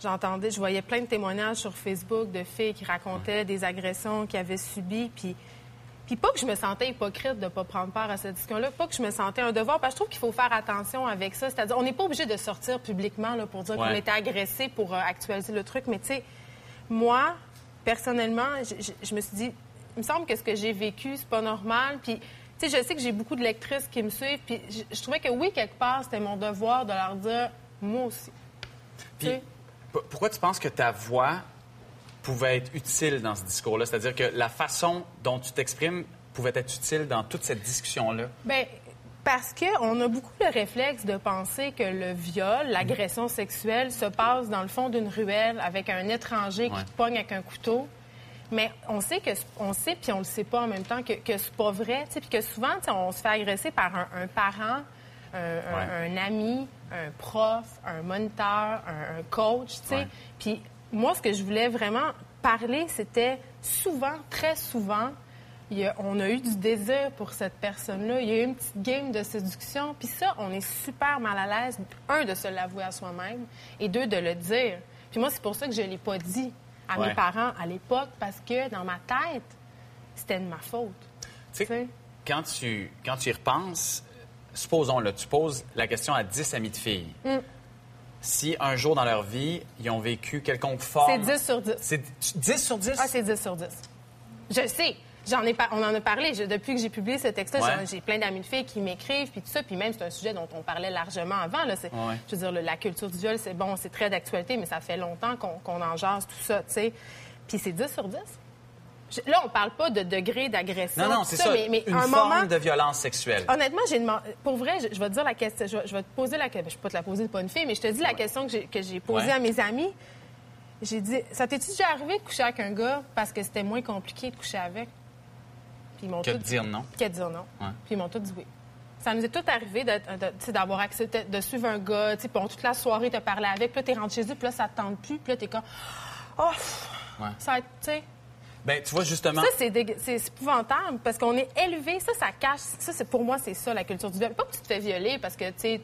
j'entendais, 0.00 0.50
je 0.50 0.58
voyais 0.58 0.82
plein 0.82 1.00
de 1.00 1.06
témoignages 1.06 1.56
sur 1.58 1.74
Facebook 1.74 2.30
de 2.30 2.44
filles 2.44 2.74
qui 2.74 2.84
racontaient 2.84 3.44
des 3.44 3.64
agressions 3.64 4.26
qu'elles 4.26 4.40
avaient 4.40 4.56
subies, 4.56 5.10
puis... 5.14 5.34
Puis 6.10 6.16
pas 6.16 6.32
que 6.32 6.40
je 6.40 6.44
me 6.44 6.56
sentais 6.56 6.88
hypocrite 6.88 7.38
de 7.38 7.44
ne 7.44 7.48
pas 7.48 7.62
prendre 7.62 7.92
part 7.92 8.10
à 8.10 8.16
cette 8.16 8.34
discussion-là, 8.34 8.72
pas 8.72 8.88
que 8.88 8.96
je 8.96 9.00
me 9.00 9.12
sentais 9.12 9.42
un 9.42 9.52
devoir, 9.52 9.78
parce 9.78 9.94
que 9.94 9.98
je 9.98 10.02
trouve 10.02 10.08
qu'il 10.08 10.18
faut 10.18 10.32
faire 10.32 10.52
attention 10.52 11.06
avec 11.06 11.36
ça. 11.36 11.50
C'est-à-dire, 11.50 11.78
on 11.78 11.84
n'est 11.84 11.92
pas 11.92 12.02
obligé 12.02 12.26
de 12.26 12.36
sortir 12.36 12.80
publiquement 12.80 13.36
là, 13.36 13.46
pour 13.46 13.62
dire 13.62 13.78
Ouais. 13.78 13.86
qu'on 13.86 13.94
était 13.94 14.10
agressé 14.10 14.66
pour 14.66 14.92
euh, 14.92 14.98
actualiser 14.98 15.52
le 15.52 15.62
truc, 15.62 15.84
mais 15.86 16.00
tu 16.00 16.06
sais, 16.06 16.24
moi, 16.88 17.36
personnellement, 17.84 18.48
je, 18.64 19.14
me 19.14 19.20
suis 19.20 19.36
dit, 19.36 19.52
il 19.96 19.98
me 19.98 20.02
semble 20.02 20.26
que 20.26 20.34
ce 20.34 20.42
que 20.42 20.56
j'ai 20.56 20.72
vécu, 20.72 21.16
c'est 21.16 21.28
pas 21.28 21.42
normal. 21.42 22.00
Puis, 22.02 22.18
tu 22.58 22.68
sais, 22.68 22.76
je 22.76 22.82
sais 22.84 22.96
que 22.96 23.00
j'ai 23.00 23.12
beaucoup 23.12 23.36
de 23.36 23.42
lectrices 23.42 23.86
qui 23.86 24.02
me 24.02 24.10
suivent. 24.10 24.40
Puis, 24.44 24.60
je, 24.68 25.00
trouvais 25.02 25.20
que 25.20 25.28
oui, 25.28 25.52
quelque 25.52 25.78
part, 25.78 26.02
c'était 26.02 26.18
mon 26.18 26.36
devoir 26.36 26.86
de 26.86 26.92
leur 26.92 27.14
dire, 27.14 27.50
moi 27.80 28.06
aussi. 28.06 28.32
Puis, 29.20 29.38
pourquoi 29.92 30.28
tu 30.28 30.40
penses 30.40 30.58
que 30.58 30.66
ta 30.66 30.90
voix 30.90 31.36
pouvait 32.22 32.58
être 32.58 32.70
utile 32.74 33.20
dans 33.22 33.34
ce 33.34 33.44
discours-là? 33.44 33.86
C'est-à-dire 33.86 34.14
que 34.14 34.30
la 34.34 34.48
façon 34.48 35.04
dont 35.22 35.38
tu 35.38 35.52
t'exprimes 35.52 36.04
pouvait 36.34 36.52
être 36.54 36.74
utile 36.74 37.06
dans 37.08 37.22
toute 37.24 37.44
cette 37.44 37.62
discussion-là? 37.62 38.24
Bien, 38.44 38.64
parce 39.24 39.52
qu'on 39.54 40.00
a 40.00 40.08
beaucoup 40.08 40.32
le 40.40 40.50
réflexe 40.52 41.04
de 41.04 41.16
penser 41.16 41.72
que 41.72 41.82
le 41.82 42.12
viol, 42.12 42.68
l'agression 42.68 43.28
sexuelle, 43.28 43.92
se 43.92 44.06
passe 44.06 44.48
dans 44.48 44.62
le 44.62 44.68
fond 44.68 44.88
d'une 44.88 45.08
ruelle 45.08 45.60
avec 45.60 45.88
un 45.90 46.08
étranger 46.08 46.68
qui 46.70 46.76
Ouais. 46.76 46.84
te 46.84 46.90
pogne 46.92 47.16
avec 47.16 47.32
un 47.32 47.42
couteau. 47.42 47.86
Mais 48.52 48.72
on 48.88 49.00
sait 49.00 49.20
que 49.20 49.30
on 49.58 49.72
sait 49.72 49.96
puis 50.00 50.10
on 50.10 50.18
le 50.18 50.24
sait 50.24 50.42
pas 50.44 50.62
en 50.62 50.66
même 50.66 50.82
temps 50.82 51.02
que, 51.04 51.12
que 51.12 51.38
c'est 51.38 51.52
pas 51.54 51.70
vrai, 51.70 52.04
puis 52.10 52.28
que 52.28 52.40
souvent 52.40 52.74
on 52.88 53.12
se 53.12 53.20
fait 53.20 53.28
agresser 53.28 53.70
par 53.70 53.94
un, 53.94 54.08
un 54.22 54.26
parent, 54.26 54.82
un, 55.32 55.38
un- 55.38 56.02
un 56.12 56.16
ami, 56.16 56.66
un 56.90 57.10
prof, 57.16 57.64
un 57.86 58.02
moniteur, 58.02 58.82
un, 58.88 59.22
coach, 59.30 59.80
tu 59.82 59.88
sais. 59.88 60.08
Puis 60.40 60.60
moi, 60.92 61.14
ce 61.14 61.22
que 61.22 61.32
je 61.32 61.42
voulais 61.42 61.68
vraiment 61.68 62.10
parler, 62.42 62.86
c'était 62.88 63.38
souvent, 63.62 64.14
très 64.30 64.56
souvent, 64.56 65.10
a- 65.72 65.94
on 65.98 66.18
a 66.20 66.28
eu 66.28 66.38
du 66.40 66.56
désir 66.56 67.10
pour 67.16 67.32
cette 67.32 67.52
personne-là. 67.54 68.20
Il 68.20 68.28
y 68.28 68.32
a 68.32 68.42
eu 68.42 68.44
une 68.44 68.54
petite 68.56 68.82
game 68.82 69.12
de 69.12 69.22
séduction. 69.22 69.94
Puis 69.98 70.08
ça, 70.08 70.34
on 70.38 70.50
est 70.50 70.66
super 70.84 71.20
mal 71.20 71.38
à 71.38 71.46
l'aise, 71.66 71.78
un, 72.08 72.24
de 72.24 72.34
se 72.34 72.48
l'avouer 72.48 72.82
à 72.84 72.90
soi-même, 72.90 73.46
et 73.78 73.88
deux, 73.88 74.06
de 74.06 74.16
le 74.16 74.34
dire. 74.34 74.78
Puis 75.10 75.20
moi, 75.20 75.30
c'est 75.30 75.42
pour 75.42 75.54
ça 75.54 75.66
que 75.68 75.72
je 75.74 75.82
ne 75.82 75.88
l'ai 75.88 75.98
pas 75.98 76.18
dit 76.18 76.52
à 76.88 76.98
Ouais. 76.98 77.08
mes 77.08 77.14
parents 77.14 77.52
à 77.60 77.66
l'époque, 77.66 78.08
parce 78.18 78.40
que 78.46 78.68
dans 78.68 78.84
ma 78.84 78.98
tête, 79.06 79.42
c'était 80.16 80.40
de 80.40 80.46
ma 80.46 80.58
faute. 80.58 80.90
Tu 81.54 81.64
sais, 81.66 81.86
quand 82.26 82.42
tu, 82.42 82.90
quand 83.04 83.16
tu 83.16 83.28
y 83.28 83.32
repenses, 83.32 84.02
supposons, 84.54 84.98
là, 84.98 85.12
tu 85.12 85.26
poses 85.28 85.64
la 85.76 85.86
question 85.86 86.12
à 86.14 86.24
10 86.24 86.52
amis 86.54 86.70
de 86.70 86.76
filles. 86.76 87.12
Mm. 87.24 87.38
Si 88.20 88.56
un 88.60 88.76
jour 88.76 88.94
dans 88.94 89.04
leur 89.04 89.22
vie, 89.22 89.62
ils 89.80 89.90
ont 89.90 90.00
vécu 90.00 90.40
quelconque 90.42 90.80
forme... 90.80 91.10
C'est 91.24 91.32
10 91.38 91.44
sur 91.44 91.60
10. 91.62 91.72
C'est 91.80 92.02
10 92.36 92.62
sur 92.64 92.78
10? 92.78 92.92
Ah, 92.98 93.06
c'est 93.08 93.22
10 93.22 93.40
sur 93.40 93.56
10. 93.56 93.66
Je 94.50 94.66
sais. 94.66 94.96
J'en 95.28 95.42
ai 95.42 95.54
par- 95.54 95.68
On 95.72 95.82
en 95.82 95.94
a 95.94 96.00
parlé. 96.00 96.34
Je- 96.34 96.44
depuis 96.44 96.74
que 96.74 96.80
j'ai 96.80 96.88
publié 96.90 97.18
ce 97.18 97.28
texte-là, 97.28 97.60
Ouais. 97.62 97.86
j'ai 97.90 98.00
plein 98.00 98.18
d'amis 98.18 98.40
de 98.40 98.46
filles 98.46 98.64
qui 98.64 98.80
m'écrivent, 98.80 99.28
puis 99.30 99.40
tout 99.42 99.48
ça. 99.50 99.62
Puis 99.62 99.76
même, 99.76 99.92
c'est 99.92 100.02
un 100.02 100.10
sujet 100.10 100.32
dont 100.34 100.48
on 100.54 100.62
parlait 100.62 100.90
largement 100.90 101.36
avant. 101.36 101.64
Là. 101.64 101.74
Ouais. 101.82 102.16
Je 102.26 102.34
veux 102.34 102.38
dire, 102.40 102.52
le- 102.52 102.60
la 102.62 102.76
culture 102.76 103.08
du 103.10 103.18
viol, 103.18 103.38
c'est 103.38 103.54
bon, 103.54 103.76
c'est 103.76 103.90
très 103.90 104.10
d'actualité, 104.10 104.56
mais 104.56 104.66
ça 104.66 104.80
fait 104.80 104.96
longtemps 104.96 105.36
qu'on 105.36 105.58
qu'on 105.62 105.80
en 105.80 105.96
jase, 105.96 106.26
tout 106.26 106.42
ça, 106.44 106.58
tu 106.60 106.64
sais. 106.74 106.92
Puis 107.46 107.58
c'est 107.58 107.72
10 107.72 107.92
sur 107.92 108.08
10. 108.08 108.16
Là, 109.26 109.40
on 109.44 109.48
parle 109.48 109.70
pas 109.72 109.90
de 109.90 110.02
degré 110.02 110.48
d'agression. 110.48 111.02
Non, 111.02 111.08
non, 111.08 111.18
tout 111.20 111.26
c'est 111.30 111.36
ça. 111.36 111.50
Mais, 111.52 111.66
mais 111.70 111.82
une 111.86 111.94
un 111.94 112.02
forme 112.02 112.28
moment, 112.30 112.46
de 112.46 112.56
violence 112.56 112.98
sexuelle. 112.98 113.44
Honnêtement, 113.48 113.80
j'ai 113.88 113.98
demandé. 113.98 114.34
Pour 114.44 114.56
vrai, 114.56 114.78
je, 114.80 114.94
je 114.94 115.00
vais 115.00 115.08
te 115.08 115.14
dire 115.14 115.24
la 115.24 115.34
question. 115.34 115.66
Je 115.66 115.76
vais, 115.78 115.86
je 115.86 115.92
vais 115.96 116.02
te 116.02 116.08
poser 116.14 116.36
la 116.38 116.48
question. 116.48 116.70
Je 116.70 116.76
peux 116.76 116.82
pas 116.82 116.88
te 116.90 116.94
la 116.96 117.02
poser, 117.02 117.26
pas 117.28 117.40
une 117.40 117.48
fille, 117.48 117.66
mais 117.66 117.74
je 117.74 117.80
te 117.80 117.88
dis 117.88 118.00
la 118.00 118.14
question 118.14 118.46
que 118.46 118.82
j'ai, 118.82 119.00
posée 119.00 119.26
Ouais. 119.26 119.32
à 119.32 119.38
mes 119.38 119.58
amis. 119.58 119.92
J'ai 120.82 121.00
dit 121.00 121.18
Ça 121.32 121.46
t'es-tu 121.46 121.70
déjà 121.70 121.88
arrivé 121.90 122.18
de 122.18 122.22
coucher 122.22 122.42
avec 122.44 122.60
un 122.60 122.70
gars 122.72 123.02
parce 123.14 123.32
que 123.32 123.42
c'était 123.42 123.62
moins 123.62 123.82
compliqué 123.82 124.30
de 124.30 124.36
coucher 124.36 124.58
avec? 124.58 124.88
Puis 125.98 126.06
ils 126.06 126.08
m'ont 126.10 126.22
Que 126.22 126.30
de 126.30 126.36
dire 126.38 126.64
non. 126.64 126.84
Que 126.98 127.04
de 127.04 127.08
dire 127.08 127.28
non. 127.30 127.44
Ouais. 127.60 127.66
Puis 127.84 127.94
ils 127.94 127.98
m'ont 127.98 128.08
tous 128.08 128.20
dit 128.20 128.32
oui. 128.36 128.46
Ça 129.00 129.14
nous 129.14 129.24
est 129.24 129.28
tout 129.30 129.44
arrivé 129.46 129.84
d'avoir 130.48 130.80
accepté 130.80 131.24
de 131.24 131.40
suivre 131.40 131.66
un 131.68 131.78
gars, 131.78 132.16
puis 132.16 132.28
on- 132.34 132.48
toute 132.48 132.62
la 132.62 132.74
soirée 132.74 133.10
te 133.10 133.16
parler 133.16 133.46
avec, 133.46 133.72
puis 133.72 133.80
là, 133.80 133.82
t'es 133.82 133.92
rentré 133.94 134.22
chez 134.22 134.30
eux, 134.30 134.34
puis 134.34 134.44
là, 134.44 134.52
ça 134.52 134.68
te 134.68 134.76
tente 134.76 134.98
plus, 135.00 135.16
puis 135.18 135.32
là, 135.32 135.36
t'es 135.38 135.46
comme. 135.46 135.62
Oh, 136.38 136.50
Ouais. 137.20 137.28
ça 137.38 137.52
va 137.52 137.58
être, 137.58 137.66
tu 137.82 137.86
sais. 137.90 138.02
Ben, 138.64 138.82
tu 138.82 138.94
vois, 138.94 139.04
justement... 139.04 139.40
Ça, 139.40 139.48
c'est 139.56 140.26
épouvantable 140.26 140.98
parce 141.02 141.16
qu'on 141.16 141.36
est 141.36 141.48
élevé. 141.58 141.98
Ça, 142.00 142.12
ça 142.18 142.26
cache. 142.38 142.60
Ça, 142.78 142.92
c'est 142.92 143.08
pour 143.08 143.24
moi, 143.24 143.38
c'est 143.38 143.54
ça, 143.54 143.72
la 143.72 143.84
culture 143.84 144.10
du 144.10 144.18
viol. 144.18 144.34
Pas 144.34 144.44
que 144.44 144.52
tu 144.52 144.60
te 144.60 144.66
fais 144.66 144.78
violer 144.78 145.18
parce 145.18 145.34
que 145.36 145.50
tu, 145.50 145.80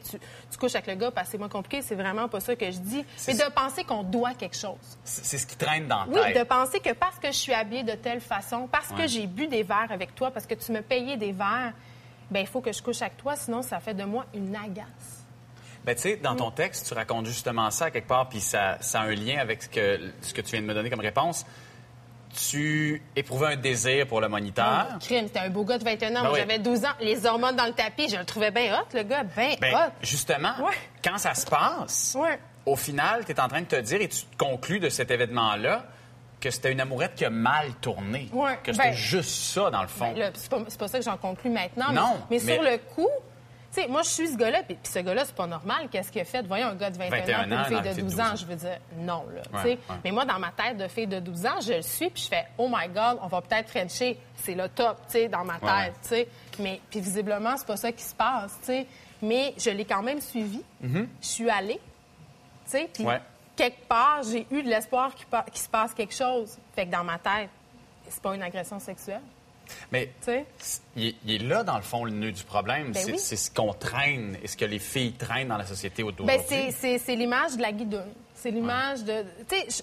couches 0.59 0.75
avec 0.75 0.87
le 0.87 0.95
gars 0.95 1.11
parce 1.11 1.27
que 1.27 1.31
c'est 1.31 1.37
moins 1.37 1.49
compliqué. 1.49 1.81
C'est 1.81 1.95
vraiment 1.95 2.27
pas 2.27 2.39
ça 2.39 2.55
que 2.55 2.69
je 2.69 2.77
dis. 2.77 3.03
C'est 3.15 3.33
Mais 3.33 3.45
de 3.45 3.51
penser 3.51 3.83
qu'on 3.83 4.03
doit 4.03 4.33
quelque 4.35 4.55
chose. 4.57 4.77
C'est 5.03 5.37
ce 5.37 5.47
qui 5.47 5.55
traîne 5.55 5.87
dans 5.87 6.05
la 6.05 6.07
Oui, 6.07 6.33
tête. 6.33 6.37
de 6.37 6.43
penser 6.43 6.79
que 6.79 6.93
parce 6.93 7.17
que 7.17 7.27
je 7.27 7.37
suis 7.37 7.53
habillée 7.53 7.83
de 7.83 7.93
telle 7.93 8.21
façon, 8.21 8.67
parce 8.71 8.89
Ouais. 8.91 8.97
que 9.03 9.07
j'ai 9.07 9.25
bu 9.25 9.47
des 9.47 9.63
verres 9.63 9.91
avec 9.91 10.13
toi, 10.15 10.29
parce 10.31 10.45
que 10.45 10.53
tu 10.53 10.71
me 10.71 10.81
payais 10.81 11.17
des 11.17 11.31
verres, 11.31 11.73
ben 12.29 12.41
il 12.41 12.47
faut 12.47 12.61
que 12.61 12.71
je 12.71 12.81
couche 12.83 13.01
avec 13.01 13.17
toi, 13.17 13.35
sinon 13.35 13.61
ça 13.63 13.79
fait 13.79 13.93
de 13.93 14.03
moi 14.03 14.25
une 14.33 14.55
agace. 14.55 15.25
Ben, 15.83 15.95
tu 15.95 16.01
sais, 16.01 16.15
dans 16.17 16.35
ton 16.35 16.51
texte, 16.51 16.87
tu 16.87 16.93
racontes 16.93 17.25
justement 17.25 17.71
ça 17.71 17.85
à 17.85 17.91
quelque 17.91 18.07
part, 18.07 18.27
puis 18.27 18.41
ça, 18.41 18.77
ça 18.81 19.01
a 19.01 19.03
un 19.05 19.15
lien 19.15 19.39
avec 19.39 19.63
ce 19.63 19.69
que, 19.69 19.99
ce 20.21 20.33
que 20.33 20.41
tu 20.41 20.51
viens 20.51 20.61
de 20.61 20.65
me 20.65 20.73
donner 20.73 20.89
comme 20.89 20.99
réponse. 20.99 21.45
Tu 22.49 23.01
éprouvais 23.15 23.53
un 23.53 23.55
désir 23.55 24.05
pour 24.07 24.21
le 24.21 24.29
moniteur? 24.29 24.87
Oh, 24.93 24.97
crime, 24.99 25.25
c'était 25.27 25.39
un 25.39 25.49
beau 25.49 25.63
gars 25.63 25.77
de 25.79 25.83
21 25.83 26.15
ans. 26.17 26.23
Ben 26.23 26.29
oui. 26.33 26.39
j'avais 26.39 26.59
12 26.59 26.85
ans. 26.85 26.93
Les 27.01 27.25
hormones 27.25 27.55
dans 27.55 27.65
le 27.65 27.73
tapis, 27.73 28.09
je 28.09 28.15
le 28.17 28.25
trouvais 28.25 28.51
bien 28.51 28.75
hot, 28.79 28.85
le 28.93 29.03
gars, 29.03 29.23
bien 29.23 29.55
Ben, 29.59 29.73
hot. 29.73 29.91
justement, 30.01 30.53
quand 31.03 31.17
ça 31.17 31.33
se 31.33 31.45
passe, 31.47 32.15
Ouais. 32.19 32.39
au 32.65 32.75
final, 32.75 33.25
tu 33.25 33.31
es 33.31 33.39
en 33.39 33.47
train 33.47 33.61
de 33.61 33.65
te 33.65 33.75
dire 33.81 34.01
et 34.01 34.07
tu 34.07 34.21
te 34.25 34.37
conclus 34.37 34.79
de 34.79 34.89
cet 34.89 35.09
événement-là 35.09 35.85
que 36.39 36.51
c'était 36.51 36.71
une 36.71 36.79
amourette 36.81 37.15
qui 37.15 37.25
a 37.25 37.31
mal 37.31 37.73
tourné. 37.81 38.29
Ouais, 38.31 38.59
Que 38.63 38.71
c'était 38.71 38.89
ben- 38.89 38.93
juste 38.93 39.31
ça, 39.53 39.71
dans 39.71 39.81
le 39.81 39.87
fond. 39.87 40.13
Ben 40.15 40.31
c'est 40.35 40.49
pas, 40.51 40.59
pas 40.77 40.87
ça 40.87 40.99
que 40.99 41.03
j'en 41.05 41.17
conclus 41.17 41.49
maintenant. 41.49 41.91
Non, 41.91 42.13
mais, 42.29 42.37
mais 42.37 42.43
mais- 42.45 42.53
sur 42.53 42.61
le 42.63 42.77
coup, 42.77 43.09
tu 43.73 43.81
sais, 43.81 43.87
moi, 43.87 44.01
je 44.01 44.09
suis 44.09 44.27
ce 44.29 44.37
gars-là, 44.37 44.63
puis 44.63 44.75
puis 44.75 44.91
ce 44.91 44.99
gars-là, 44.99 45.25
c'est 45.25 45.35
pas 45.35 45.47
normal. 45.47 45.87
Qu'est-ce 45.91 46.11
qu'il 46.11 46.21
a 46.21 46.25
fait? 46.25 46.45
Voyons 46.45 46.67
un 46.67 46.75
gars 46.75 46.89
de 46.89 46.97
21, 46.97 47.19
21 47.19 47.51
ans, 47.51 47.57
une 47.59 47.65
fille 47.65 47.75
le 47.75 47.81
de 47.81 47.87
fille 47.89 47.95
de 47.95 48.01
12 48.01 48.15
12 48.15 48.19
ans, 48.19 48.35
je 48.35 48.45
veux 48.45 48.55
dire, 48.55 48.77
non, 48.97 49.25
là. 49.33 49.63
Ouais, 49.63 49.69
ouais. 49.71 49.95
Mais 50.03 50.11
moi, 50.11 50.25
dans 50.25 50.39
ma 50.39 50.51
tête 50.51 50.77
de 50.77 50.87
fille 50.87 51.07
de 51.07 51.19
12 51.19 51.45
ans, 51.45 51.59
je 51.61 51.73
le 51.73 51.81
suis, 51.81 52.09
puis 52.09 52.23
je 52.23 52.27
fais, 52.29 52.45
oh 52.57 52.67
my 52.69 52.87
God, 52.87 53.19
on 53.21 53.27
va 53.27 53.41
peut-être 53.41 53.69
Frencher. 53.69 54.17
C'est 54.35 54.55
le 54.55 54.69
top, 54.69 54.97
tu 55.07 55.13
sais, 55.13 55.27
dans 55.27 55.43
ma 55.43 55.59
tête, 55.59 55.95
tu 56.01 56.09
sais. 56.09 56.27
Mais, 56.59 56.81
puis 56.89 57.01
visiblement, 57.01 57.55
c'est 57.57 57.67
pas 57.67 57.77
ça 57.77 57.91
qui 57.91 58.03
se 58.03 58.15
passe, 58.15 58.57
tu 58.61 58.67
sais. 58.67 58.87
Mais 59.21 59.53
je 59.57 59.69
l'ai 59.71 59.85
quand 59.85 60.03
même 60.03 60.21
suivi. 60.21 60.61
Mhm. 60.81 61.07
Je 61.21 61.27
suis 61.27 61.49
allée, 61.49 61.79
tu 62.65 62.71
sais, 62.71 62.89
puis 62.93 63.05
quelque 63.55 63.87
part, 63.87 64.21
j'ai 64.23 64.45
eu 64.51 64.63
de 64.63 64.69
l'espoir 64.69 65.13
qu'il 65.15 65.61
se 65.61 65.69
passe 65.69 65.93
quelque 65.93 66.13
chose. 66.13 66.57
Fait 66.75 66.85
que 66.85 66.91
dans 66.91 67.03
ma 67.03 67.17
tête, 67.17 67.49
c'est 68.07 68.21
pas 68.21 68.35
une 68.35 68.43
agression 68.43 68.79
sexuelle. 68.79 69.21
Mais 69.91 70.09
il, 70.95 71.07
est- 71.07 71.15
il 71.25 71.35
est 71.35 71.45
là, 71.45 71.63
dans 71.63 71.77
le 71.77 71.83
fond, 71.83 72.03
le 72.05 72.11
nœud 72.11 72.31
du 72.31 72.43
problème. 72.43 72.91
Ben 72.91 73.03
c'est 73.03 73.11
oui. 73.13 73.19
ce 73.19 73.49
qu'on 73.51 73.73
traîne 73.73 74.37
et 74.43 74.47
ce 74.47 74.57
que 74.57 74.65
les 74.65 74.79
filles 74.79 75.13
traînent 75.13 75.47
dans 75.49 75.57
la 75.57 75.65
société 75.65 76.03
autour 76.03 76.25
Ben, 76.25 76.39
c'est- 76.47 77.15
l'image 77.15 77.55
de 77.57 77.61
la 77.61 77.71
guidoune. 77.71 78.11
C'est 78.35 78.51
l'image 78.51 79.03
de. 79.03 79.23
Je, 79.51 79.81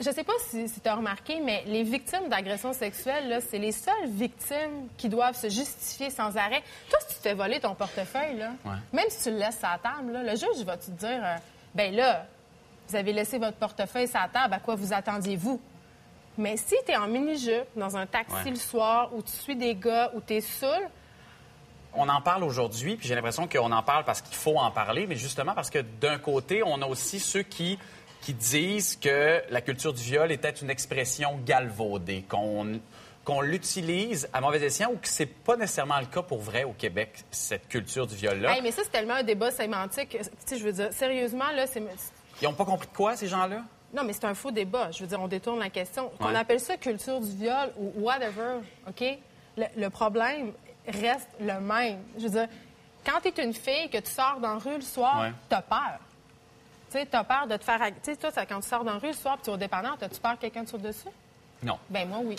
je 0.00 0.10
sais 0.12 0.22
pas 0.22 0.32
si, 0.48 0.66
tu 0.80 0.88
as 0.88 0.94
remarqué, 0.94 1.40
mais 1.40 1.64
les 1.66 1.82
victimes 1.82 2.28
d'agressions 2.28 2.72
sexuelles, 2.72 3.40
c'est 3.50 3.58
les 3.58 3.72
seules 3.72 4.06
victimes 4.08 4.88
qui 4.96 5.08
doivent 5.08 5.34
se 5.36 5.48
justifier 5.48 6.10
sans 6.10 6.36
arrêt. 6.36 6.62
Toi, 6.90 6.98
si 7.00 7.08
tu 7.08 7.14
te 7.14 7.22
fais 7.28 7.34
voler 7.34 7.58
ton 7.58 7.74
portefeuille, 7.74 8.36
là, 8.36 8.52
Ouais. 8.64 8.76
même 8.92 9.06
si 9.08 9.24
tu 9.24 9.30
le 9.30 9.38
laisses 9.38 9.58
à 9.64 9.72
la 9.72 9.78
table, 9.78 10.12
là, 10.12 10.22
le 10.22 10.30
juge 10.36 10.64
va 10.64 10.76
te 10.76 10.90
dire 10.90 11.20
euh, 11.24 11.36
ben 11.74 11.92
là, 11.94 12.26
vous 12.88 12.94
avez 12.96 13.12
laissé 13.12 13.38
votre 13.38 13.56
portefeuille 13.56 14.06
sur 14.06 14.20
la 14.20 14.28
table, 14.28 14.54
à 14.54 14.60
quoi 14.60 14.76
vous 14.76 14.92
attendiez-vous? 14.92 15.60
Mais 16.38 16.56
si 16.56 16.76
tu 16.86 16.92
es 16.92 16.96
en 16.96 17.08
mini-jupe, 17.08 17.66
dans 17.76 17.96
un 17.96 18.06
taxi 18.06 18.34
Ouais. 18.44 18.50
le 18.50 18.56
soir, 18.56 19.10
où 19.14 19.22
tu 19.22 19.32
suis 19.32 19.56
des 19.56 19.74
gars, 19.74 20.10
où 20.14 20.20
tu 20.20 20.34
es 20.34 20.40
saoul, 20.40 20.88
On 21.94 22.08
en 22.08 22.20
parle 22.20 22.44
aujourd'hui, 22.44 22.96
puis 22.96 23.08
j'ai 23.08 23.14
l'impression 23.14 23.48
qu'on 23.48 23.72
en 23.72 23.82
parle 23.82 24.04
parce 24.04 24.20
qu'il 24.22 24.36
faut 24.36 24.56
en 24.56 24.70
parler, 24.70 25.06
mais 25.08 25.16
justement 25.16 25.54
parce 25.54 25.70
que 25.70 25.78
d'un 26.00 26.18
côté, 26.18 26.62
on 26.62 26.80
a 26.82 26.86
aussi 26.86 27.18
ceux 27.18 27.42
qui, 27.42 27.78
qui 28.20 28.34
disent 28.34 28.96
que 28.96 29.42
la 29.50 29.60
culture 29.62 29.92
du 29.94 30.02
viol 30.02 30.30
était 30.30 30.50
une 30.50 30.70
expression 30.70 31.40
galvaudée, 31.44 32.24
qu'on 32.28 32.78
qu'on 33.24 33.40
l'utilise 33.42 34.26
à 34.32 34.40
mauvais 34.40 34.62
escient 34.62 34.90
ou 34.90 34.96
que 34.96 35.06
c'est 35.08 35.26
pas 35.26 35.54
nécessairement 35.56 35.98
le 36.00 36.06
cas 36.06 36.22
pour 36.22 36.38
vrai 36.40 36.64
au 36.64 36.72
Québec, 36.72 37.10
cette 37.30 37.68
culture 37.68 38.06
du 38.06 38.14
viol-là. 38.14 38.54
Hey, 38.54 38.62
mais 38.62 38.70
ça, 38.70 38.82
c'est 38.84 38.90
tellement 38.90 39.14
un 39.14 39.22
débat 39.22 39.50
sémantique. 39.50 40.10
Tu 40.18 40.24
sais, 40.46 40.56
je 40.58 40.64
veux 40.64 40.72
dire, 40.72 40.90
sérieusement, 40.94 41.50
là, 41.54 41.66
c'est... 41.66 41.82
Ils 42.40 42.48
ont 42.48 42.54
pas 42.54 42.64
compris 42.64 42.86
de 42.88 42.96
quoi, 42.96 43.16
ces 43.16 43.26
gens-là? 43.26 43.64
Non, 43.94 44.04
mais 44.04 44.12
c'est 44.12 44.24
un 44.26 44.34
faux 44.34 44.50
débat. 44.50 44.90
Je 44.90 45.00
veux 45.00 45.06
dire, 45.06 45.20
on 45.20 45.28
détourne 45.28 45.58
la 45.58 45.70
question. 45.70 46.10
Qu'on 46.18 46.28
Ouais. 46.28 46.36
appelle 46.36 46.60
ça 46.60 46.76
culture 46.76 47.20
du 47.20 47.30
viol 47.36 47.72
ou 47.78 47.92
whatever, 48.04 48.58
OK? 48.86 49.02
Le, 49.56 49.64
le 49.76 49.90
problème 49.90 50.52
reste 50.86 51.28
le 51.40 51.58
même. 51.60 51.98
Je 52.18 52.24
veux 52.24 52.30
dire, 52.30 52.48
quand 53.04 53.20
tu 53.22 53.28
es 53.28 53.44
une 53.44 53.54
fille, 53.54 53.88
que 53.90 53.98
tu 53.98 54.10
sors 54.10 54.38
dans 54.40 54.54
la 54.54 54.58
rue 54.60 54.74
le 54.76 54.80
soir, 54.82 55.20
Ouais. 55.22 55.32
t'as 55.48 55.62
peur. 55.62 55.98
Tu 56.90 56.98
sais, 56.98 57.06
t'as 57.06 57.24
peur 57.24 57.46
de 57.46 57.56
te 57.56 57.64
faire... 57.64 57.78
Tu 57.86 57.92
sais, 58.02 58.16
toi, 58.16 58.30
ça, 58.30 58.46
quand 58.46 58.60
tu 58.60 58.68
sors 58.68 58.84
dans 58.84 58.92
la 58.94 58.98
rue 58.98 59.08
le 59.08 59.12
soir 59.14 59.36
puis 59.36 59.44
tu 59.44 59.50
es 59.50 59.52
au 59.52 59.56
dépanneur, 59.58 59.96
t'as-tu 59.98 60.20
peur 60.20 60.36
que 60.36 60.42
quelqu'un 60.42 60.64
te 60.64 60.70
saute 60.70 60.82
dessus? 60.82 61.08
Non. 61.62 61.78
Ben 61.90 62.06
moi, 62.08 62.18
oui. 62.22 62.36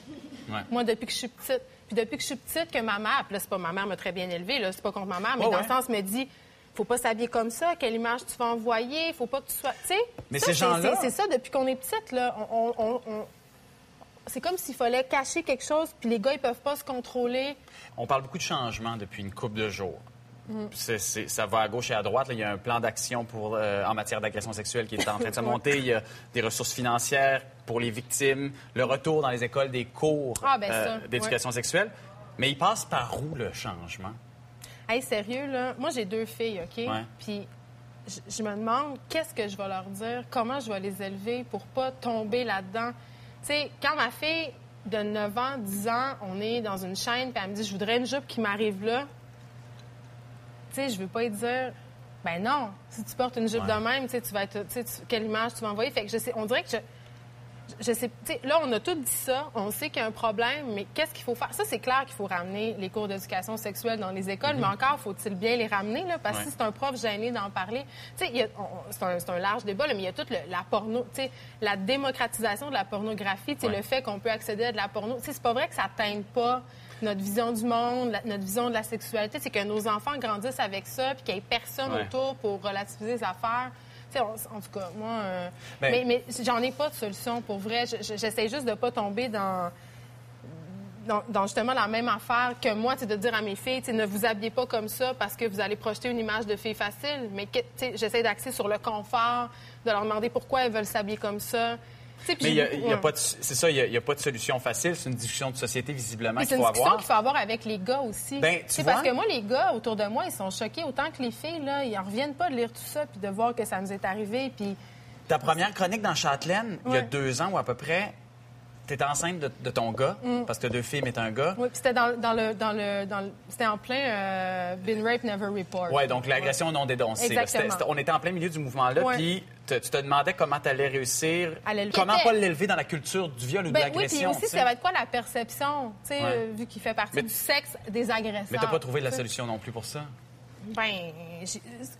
Ouais. 0.49 0.61
Moi, 0.71 0.83
depuis 0.83 1.05
que 1.07 1.11
je 1.11 1.17
suis 1.17 1.27
petite. 1.27 1.61
Puis 1.87 1.95
depuis 1.95 2.17
que 2.17 2.21
je 2.21 2.27
suis 2.27 2.35
petite, 2.35 2.71
que 2.71 2.79
ma 2.79 2.99
mère, 2.99 3.23
puis 3.25 3.33
là, 3.33 3.39
c'est 3.39 3.49
pas 3.49 3.57
ma 3.57 3.71
mère 3.73 3.85
m'a 3.87 3.95
très 3.97 4.11
bien 4.11 4.29
élevée, 4.29 4.59
là, 4.59 4.71
c'est 4.71 4.81
pas 4.81 4.91
contre 4.91 5.07
ma 5.07 5.19
mère, 5.19 5.35
mais 5.37 5.45
Ouais, 5.45 5.51
dans 5.51 5.59
le 5.59 5.67
sens, 5.67 5.89
me 5.89 5.99
dit, 6.01 6.29
faut 6.79 6.85
pas 6.85 6.97
s'habiller 6.97 7.27
comme 7.27 7.49
ça, 7.49 7.73
quelle 7.77 7.93
image 7.93 8.21
tu 8.25 8.37
vas 8.37 8.45
envoyer, 8.45 9.11
faut 9.11 9.25
pas 9.25 9.41
que 9.41 9.47
tu 9.49 9.55
sois. 9.57 9.73
Tu 9.81 9.87
sais? 9.89 9.99
Mais 10.31 10.39
ça, 10.39 10.45
ces 10.47 10.53
c'est- 10.53 10.59
gens-là- 10.59 10.95
C'est 11.01 11.09
ça 11.11 11.27
depuis 11.27 11.51
qu'on 11.51 11.67
est 11.67 11.75
petite, 11.75 12.13
là. 12.13 12.33
On- 12.51 12.73
on- 12.77 12.83
on- 12.85 13.01
on- 13.05 13.25
C'est 14.27 14.39
comme 14.41 14.57
s'il 14.57 14.75
fallait 14.75 15.03
cacher 15.03 15.43
quelque 15.43 15.63
chose, 15.65 15.89
puis 15.99 16.09
les 16.09 16.19
gars, 16.19 16.31
ils 16.33 16.39
peuvent 16.39 16.61
pas 16.63 16.75
se 16.77 16.83
contrôler. 16.85 17.57
On 17.97 18.05
parle 18.07 18.21
beaucoup 18.21 18.37
de 18.37 18.43
changement 18.43 18.95
depuis 18.95 19.23
une 19.23 19.33
couple 19.33 19.55
de 19.57 19.67
jours. 19.69 19.99
Mm. 20.47 20.67
Ça 21.27 21.45
va 21.47 21.59
à 21.61 21.67
gauche 21.67 21.91
et 21.91 21.95
à 21.95 22.01
droite. 22.03 22.27
là. 22.29 22.33
Il 22.33 22.39
y 22.39 22.43
a 22.43 22.51
un 22.51 22.57
plan 22.57 22.79
d'action 22.79 23.25
pour, 23.25 23.55
euh, 23.55 23.83
en 23.85 23.93
matière 23.93 24.21
d'agression 24.21 24.53
sexuelle 24.53 24.87
qui 24.87 24.95
est 24.95 25.09
en 25.09 25.17
train 25.19 25.29
de 25.31 25.35
se 25.35 25.41
monter. 25.41 25.77
Il 25.79 25.85
y 25.85 25.93
a 25.93 26.01
des 26.33 26.41
ressources 26.41 26.71
financières 26.73 27.41
pour 27.65 27.79
les 27.79 27.89
victimes, 27.91 28.51
le 28.73 28.83
retour 28.85 29.21
dans 29.21 29.29
les 29.29 29.43
écoles 29.43 29.69
des 29.71 29.85
cours 29.85 30.37
euh, 30.43 30.47
Ah, 30.47 30.57
ben 30.57 30.71
ça, 30.71 31.07
d'éducation 31.07 31.51
sexuelle. 31.51 31.91
Mais 32.37 32.49
il 32.49 32.57
passe 32.57 32.85
par 32.85 33.19
où 33.21 33.35
le 33.35 33.51
changement? 33.51 34.13
Hey, 34.89 35.03
sérieux, 35.03 35.45
là, 35.51 35.75
moi, 35.77 35.91
j'ai 35.91 36.03
deux 36.05 36.25
filles, 36.25 36.61
OK? 36.63 36.77
Ouais. 36.77 37.03
Puis 37.19 37.47
je, 38.07 38.41
me 38.41 38.55
demande 38.55 38.97
qu'est-ce 39.07 39.35
que 39.35 39.47
je 39.47 39.55
vais 39.55 39.67
leur 39.67 39.83
dire, 39.83 40.23
comment 40.31 40.59
je 40.59 40.71
vais 40.71 40.79
les 40.79 40.99
élever 41.01 41.43
pour 41.43 41.61
pas 41.61 41.91
tomber 41.91 42.43
là-dedans? 42.43 42.89
Tu 43.41 43.47
sais, 43.49 43.71
quand 43.81 43.95
ma 43.95 44.09
fille 44.09 44.49
de 44.87 44.97
9 44.97 45.37
ans, 45.37 45.57
10 45.59 45.87
ans, 45.87 46.13
on 46.23 46.41
est 46.41 46.61
dans 46.61 46.77
une 46.77 46.95
chaîne, 46.95 47.31
puis 47.31 47.41
elle 47.43 47.51
me 47.51 47.55
dit, 47.55 47.63
je 47.63 47.71
voudrais 47.71 47.97
une 47.97 48.07
jupe 48.07 48.25
qui 48.25 48.41
m'arrive 48.41 48.83
là, 48.83 49.03
tu 50.71 50.75
sais, 50.75 50.89
je 50.89 50.97
veux 50.99 51.07
pas 51.07 51.21
lui 51.23 51.29
dire, 51.29 51.71
ben 52.25 52.41
non, 52.41 52.69
si 52.89 53.03
tu 53.03 53.15
portes 53.15 53.37
une 53.37 53.47
jupe 53.47 53.61
Ouais. 53.61 53.67
de 53.75 53.83
même, 53.83 54.03
tu 54.05 54.09
sais, 54.09 54.21
tu 54.21 54.33
vas 54.33 54.43
être, 54.43 54.59
tu 54.67 54.73
sais, 54.73 54.83
tu- 54.83 55.05
quelle 55.07 55.23
image 55.25 55.53
tu 55.53 55.61
vas 55.61 55.69
envoyer? 55.69 55.91
Fait 55.91 56.03
que 56.05 56.11
je 56.11 56.17
sais, 56.17 56.33
on 56.35 56.45
dirait 56.45 56.63
que 56.63 56.69
je, 56.69 56.77
je 57.79 57.93
sais, 57.93 58.09
là, 58.43 58.59
on 58.63 58.71
a 58.71 58.79
tout 58.79 58.95
dit 58.95 59.05
ça, 59.11 59.49
on 59.55 59.71
sait 59.71 59.89
qu'il 59.89 60.01
y 60.01 60.05
a 60.05 60.07
un 60.07 60.11
problème, 60.11 60.73
mais 60.73 60.85
qu'est-ce 60.93 61.13
qu'il 61.13 61.23
faut 61.23 61.35
faire? 61.35 61.53
Ça, 61.53 61.63
c'est 61.65 61.79
clair 61.79 62.03
qu'il 62.05 62.15
faut 62.15 62.25
ramener 62.27 62.75
les 62.77 62.89
cours 62.89 63.07
d'éducation 63.07 63.57
sexuelle 63.57 63.99
dans 63.99 64.11
les 64.11 64.29
écoles, 64.29 64.55
mais 64.57 64.65
encore, 64.67 64.99
faut-il 64.99 65.35
bien 65.35 65.55
les 65.55 65.67
ramener, 65.67 66.03
là, 66.05 66.17
parce 66.17 66.37
que 66.37 66.43
Ouais. 66.43 66.49
si 66.49 66.55
c'est 66.57 66.63
un 66.63 66.71
prof 66.71 66.99
gêné 66.99 67.31
d'en 67.31 67.49
parler, 67.49 67.85
c'est 68.15 69.29
un, 69.29 69.39
large 69.39 69.63
débat, 69.65 69.87
là, 69.87 69.93
mais 69.93 70.01
il 70.01 70.05
y 70.05 70.07
a 70.07 70.13
toute 70.13 70.29
le- 70.29 70.37
la 70.49 70.63
porno, 70.69 71.05
la 71.61 71.75
démocratisation 71.75 72.69
de 72.69 72.73
la 72.73 72.85
pornographie, 72.85 73.57
Ouais. 73.61 73.69
le 73.77 73.81
fait 73.81 74.01
qu'on 74.01 74.19
peut 74.19 74.31
accéder 74.31 74.65
à 74.65 74.71
de 74.71 74.77
la 74.77 74.87
porno, 74.87 75.17
c'est 75.21 75.41
pas 75.41 75.53
vrai 75.53 75.67
que 75.67 75.75
ça 75.75 75.89
teinte 75.95 76.25
pas 76.27 76.61
notre 77.01 77.21
vision 77.21 77.51
du 77.53 77.63
monde, 77.63 78.11
la- 78.11 78.21
notre 78.25 78.43
vision 78.43 78.67
de 78.69 78.73
la 78.73 78.83
sexualité, 78.83 79.39
c'est 79.39 79.49
que 79.49 79.63
nos 79.63 79.87
enfants 79.87 80.17
grandissent 80.17 80.59
avec 80.59 80.85
ça, 80.85 81.13
puis 81.15 81.23
qu'il 81.23 81.33
n'y 81.35 81.39
ait 81.39 81.43
personne 81.49 81.93
Ouais. 81.93 82.01
autour 82.03 82.35
pour 82.35 82.61
relativiser 82.61 83.13
les 83.13 83.23
affaires. 83.23 83.71
En 84.17 84.59
tout 84.61 84.71
cas, 84.73 84.89
moi, 84.97 85.09
euh, 85.23 85.49
Ben- 85.81 85.91
mais, 85.91 86.23
mais 86.27 86.43
j'en 86.43 86.57
ai 86.61 86.71
pas 86.71 86.89
de 86.89 86.95
solution 86.95 87.41
pour 87.41 87.57
vrai. 87.59 87.85
Je- 87.85 87.97
je- 88.03 88.17
J'essaie 88.17 88.47
juste 88.49 88.65
de 88.65 88.73
pas 88.73 88.91
tomber 88.91 89.27
dans, 89.29 89.69
dans, 91.07 91.23
dans 91.29 91.43
justement 91.43 91.73
la 91.73 91.87
même 91.87 92.07
affaire 92.09 92.53
que 92.61 92.73
moi, 92.73 92.95
c'est 92.97 93.05
de 93.05 93.15
dire 93.15 93.33
à 93.33 93.41
mes 93.41 93.55
filles, 93.55 93.81
ne 93.93 94.05
vous 94.05 94.25
habillez 94.25 94.49
pas 94.51 94.65
comme 94.65 94.87
ça 94.87 95.13
parce 95.17 95.35
que 95.35 95.45
vous 95.45 95.59
allez 95.59 95.75
projeter 95.75 96.09
une 96.09 96.19
image 96.19 96.45
de 96.45 96.55
fille 96.55 96.73
facile. 96.73 97.29
Mais 97.33 97.47
j'essaie 97.95 98.21
d'axer 98.23 98.51
sur 98.51 98.67
le 98.67 98.77
confort, 98.77 99.49
de 99.85 99.91
leur 99.91 100.03
demander 100.03 100.29
pourquoi 100.29 100.65
elles 100.65 100.71
veulent 100.71 100.85
s'habiller 100.85 101.17
comme 101.17 101.39
ça. 101.39 101.77
Mais 102.27 102.35
il 102.41 102.53
y 102.53 102.61
a- 102.61 102.73
y 102.73 102.99
pas 103.01 103.11
c'est 103.15 103.55
ça, 103.55 103.69
il 103.69 103.89
n'y 103.89 103.97
a, 103.97 104.01
pas 104.01 104.13
de 104.15 104.19
solution 104.19 104.59
facile. 104.59 104.95
C'est 104.95 105.09
une 105.09 105.15
discussion 105.15 105.51
de 105.51 105.57
société, 105.57 105.93
visiblement, 105.93 106.39
qu'il 106.41 106.49
c'est 106.49 106.55
une 106.55 106.61
faut 106.61 106.67
discussion 106.67 106.85
avoir. 106.85 106.97
qu'il 106.97 107.07
faut 107.07 107.13
avoir 107.19 107.35
avec 107.35 107.65
les 107.65 107.79
gars 107.79 108.01
aussi. 108.01 108.39
Ben, 108.39 108.59
tu 108.59 108.65
C'est 108.67 108.83
vois- 108.83 108.93
parce 108.93 109.07
que 109.07 109.13
moi, 109.13 109.23
les 109.29 109.41
gars 109.41 109.73
autour 109.73 109.95
de 109.95 110.05
moi, 110.05 110.25
ils 110.25 110.31
sont 110.31 110.49
choqués 110.49 110.83
autant 110.83 111.09
que 111.11 111.21
les 111.23 111.31
filles. 111.31 111.61
Là, 111.63 111.83
ils 111.83 111.97
en 111.97 112.03
reviennent 112.03 112.33
pas 112.35 112.49
de 112.49 112.55
lire 112.55 112.69
tout 112.71 112.81
ça 112.85 113.05
puis 113.05 113.19
de 113.19 113.27
voir 113.29 113.55
que 113.55 113.65
ça 113.65 113.79
nous 113.81 113.91
est 113.91 114.03
arrivé. 114.05 114.51
Puis 114.55 114.75
Ta 115.27 115.37
première 115.39 115.73
chronique 115.73 116.01
dans 116.01 116.15
Châtelaine, 116.15 116.79
il 116.87 116.93
y 116.93 116.97
a 116.97 117.01
deux 117.01 117.41
ans 117.41 117.49
ou 117.51 117.57
à 117.57 117.63
peu 117.63 117.75
près, 117.75 118.13
tu 118.89 118.93
étais 118.95 119.05
enceinte 119.05 119.39
de, 119.39 119.49
de 119.61 119.69
ton 119.69 119.91
gars, 119.91 120.17
Mm. 120.23 120.43
parce 120.45 120.59
que 120.59 120.67
deux 120.67 120.81
filles, 120.81 121.01
mais 121.03 121.11
t'es 121.11 121.19
un 121.19 121.31
gars. 121.31 121.55
oui, 121.57 121.67
puis 121.69 121.77
c'était 121.77 121.93
dans, 121.93 122.19
dans 122.19 122.33
le 122.33 122.53
dans 122.53 122.71
le 122.73 123.05
dans 123.05 123.21
le- 123.21 123.31
c'était 123.47 123.65
en 123.67 123.77
plein 123.77 123.95
euh, 123.99 124.75
Been 124.75 125.03
Rape 125.05 125.23
Never 125.23 125.45
Report. 125.47 125.87
Oui, 125.93 126.07
donc 126.07 126.27
l'agression 126.27 126.71
non 126.71 126.85
dénoncée. 126.85 127.33
là. 127.33 127.41
Exactement. 127.43 127.73
On 127.87 127.97
était 127.97 128.11
en 128.11 128.19
plein 128.19 128.31
milieu 128.31 128.49
du 128.49 128.59
mouvement-là, 128.59 129.01
puis 129.15 129.43
tu 129.67 129.79
te 129.79 129.97
demandais 129.97 130.33
comment 130.33 130.59
tu 130.59 130.67
allais 130.69 130.87
réussir, 130.87 131.51
À 131.65 131.73
l'élever. 131.73 131.91
comment 131.93 132.17
pas 132.23 132.33
l'élever 132.33 132.65
dans 132.67 132.75
la 132.75 132.83
culture 132.83 133.29
du 133.29 133.45
viol 133.45 133.65
ou 133.65 133.69
de 133.69 133.73
Ben 133.73 133.81
oui, 133.85 133.91
puis 133.91 134.01
l'agression. 134.17 134.31
aussi, 134.31 134.47
ça 134.47 134.63
va 134.63 134.73
être 134.73 134.81
quoi 134.81 134.91
la 134.91 135.05
perception, 135.05 135.93
tu 136.03 136.09
sais, 136.09 136.23
Ouais. 136.23 136.29
euh, 136.33 136.51
vu 136.55 136.65
qu'il 136.65 136.81
fait 136.81 136.93
partie 136.95 137.15
Mais- 137.17 137.21
du 137.23 137.29
sexe 137.29 137.77
des 137.89 138.09
agresseurs. 138.11 138.47
Mais 138.51 138.57
t'as 138.57 138.67
pas 138.67 138.79
trouvé 138.79 138.99
la 139.01 139.11
solution 139.11 139.45
non 139.45 139.57
plus 139.59 139.71
pour 139.71 139.85
ça? 139.85 140.01
Ben, 140.75 141.11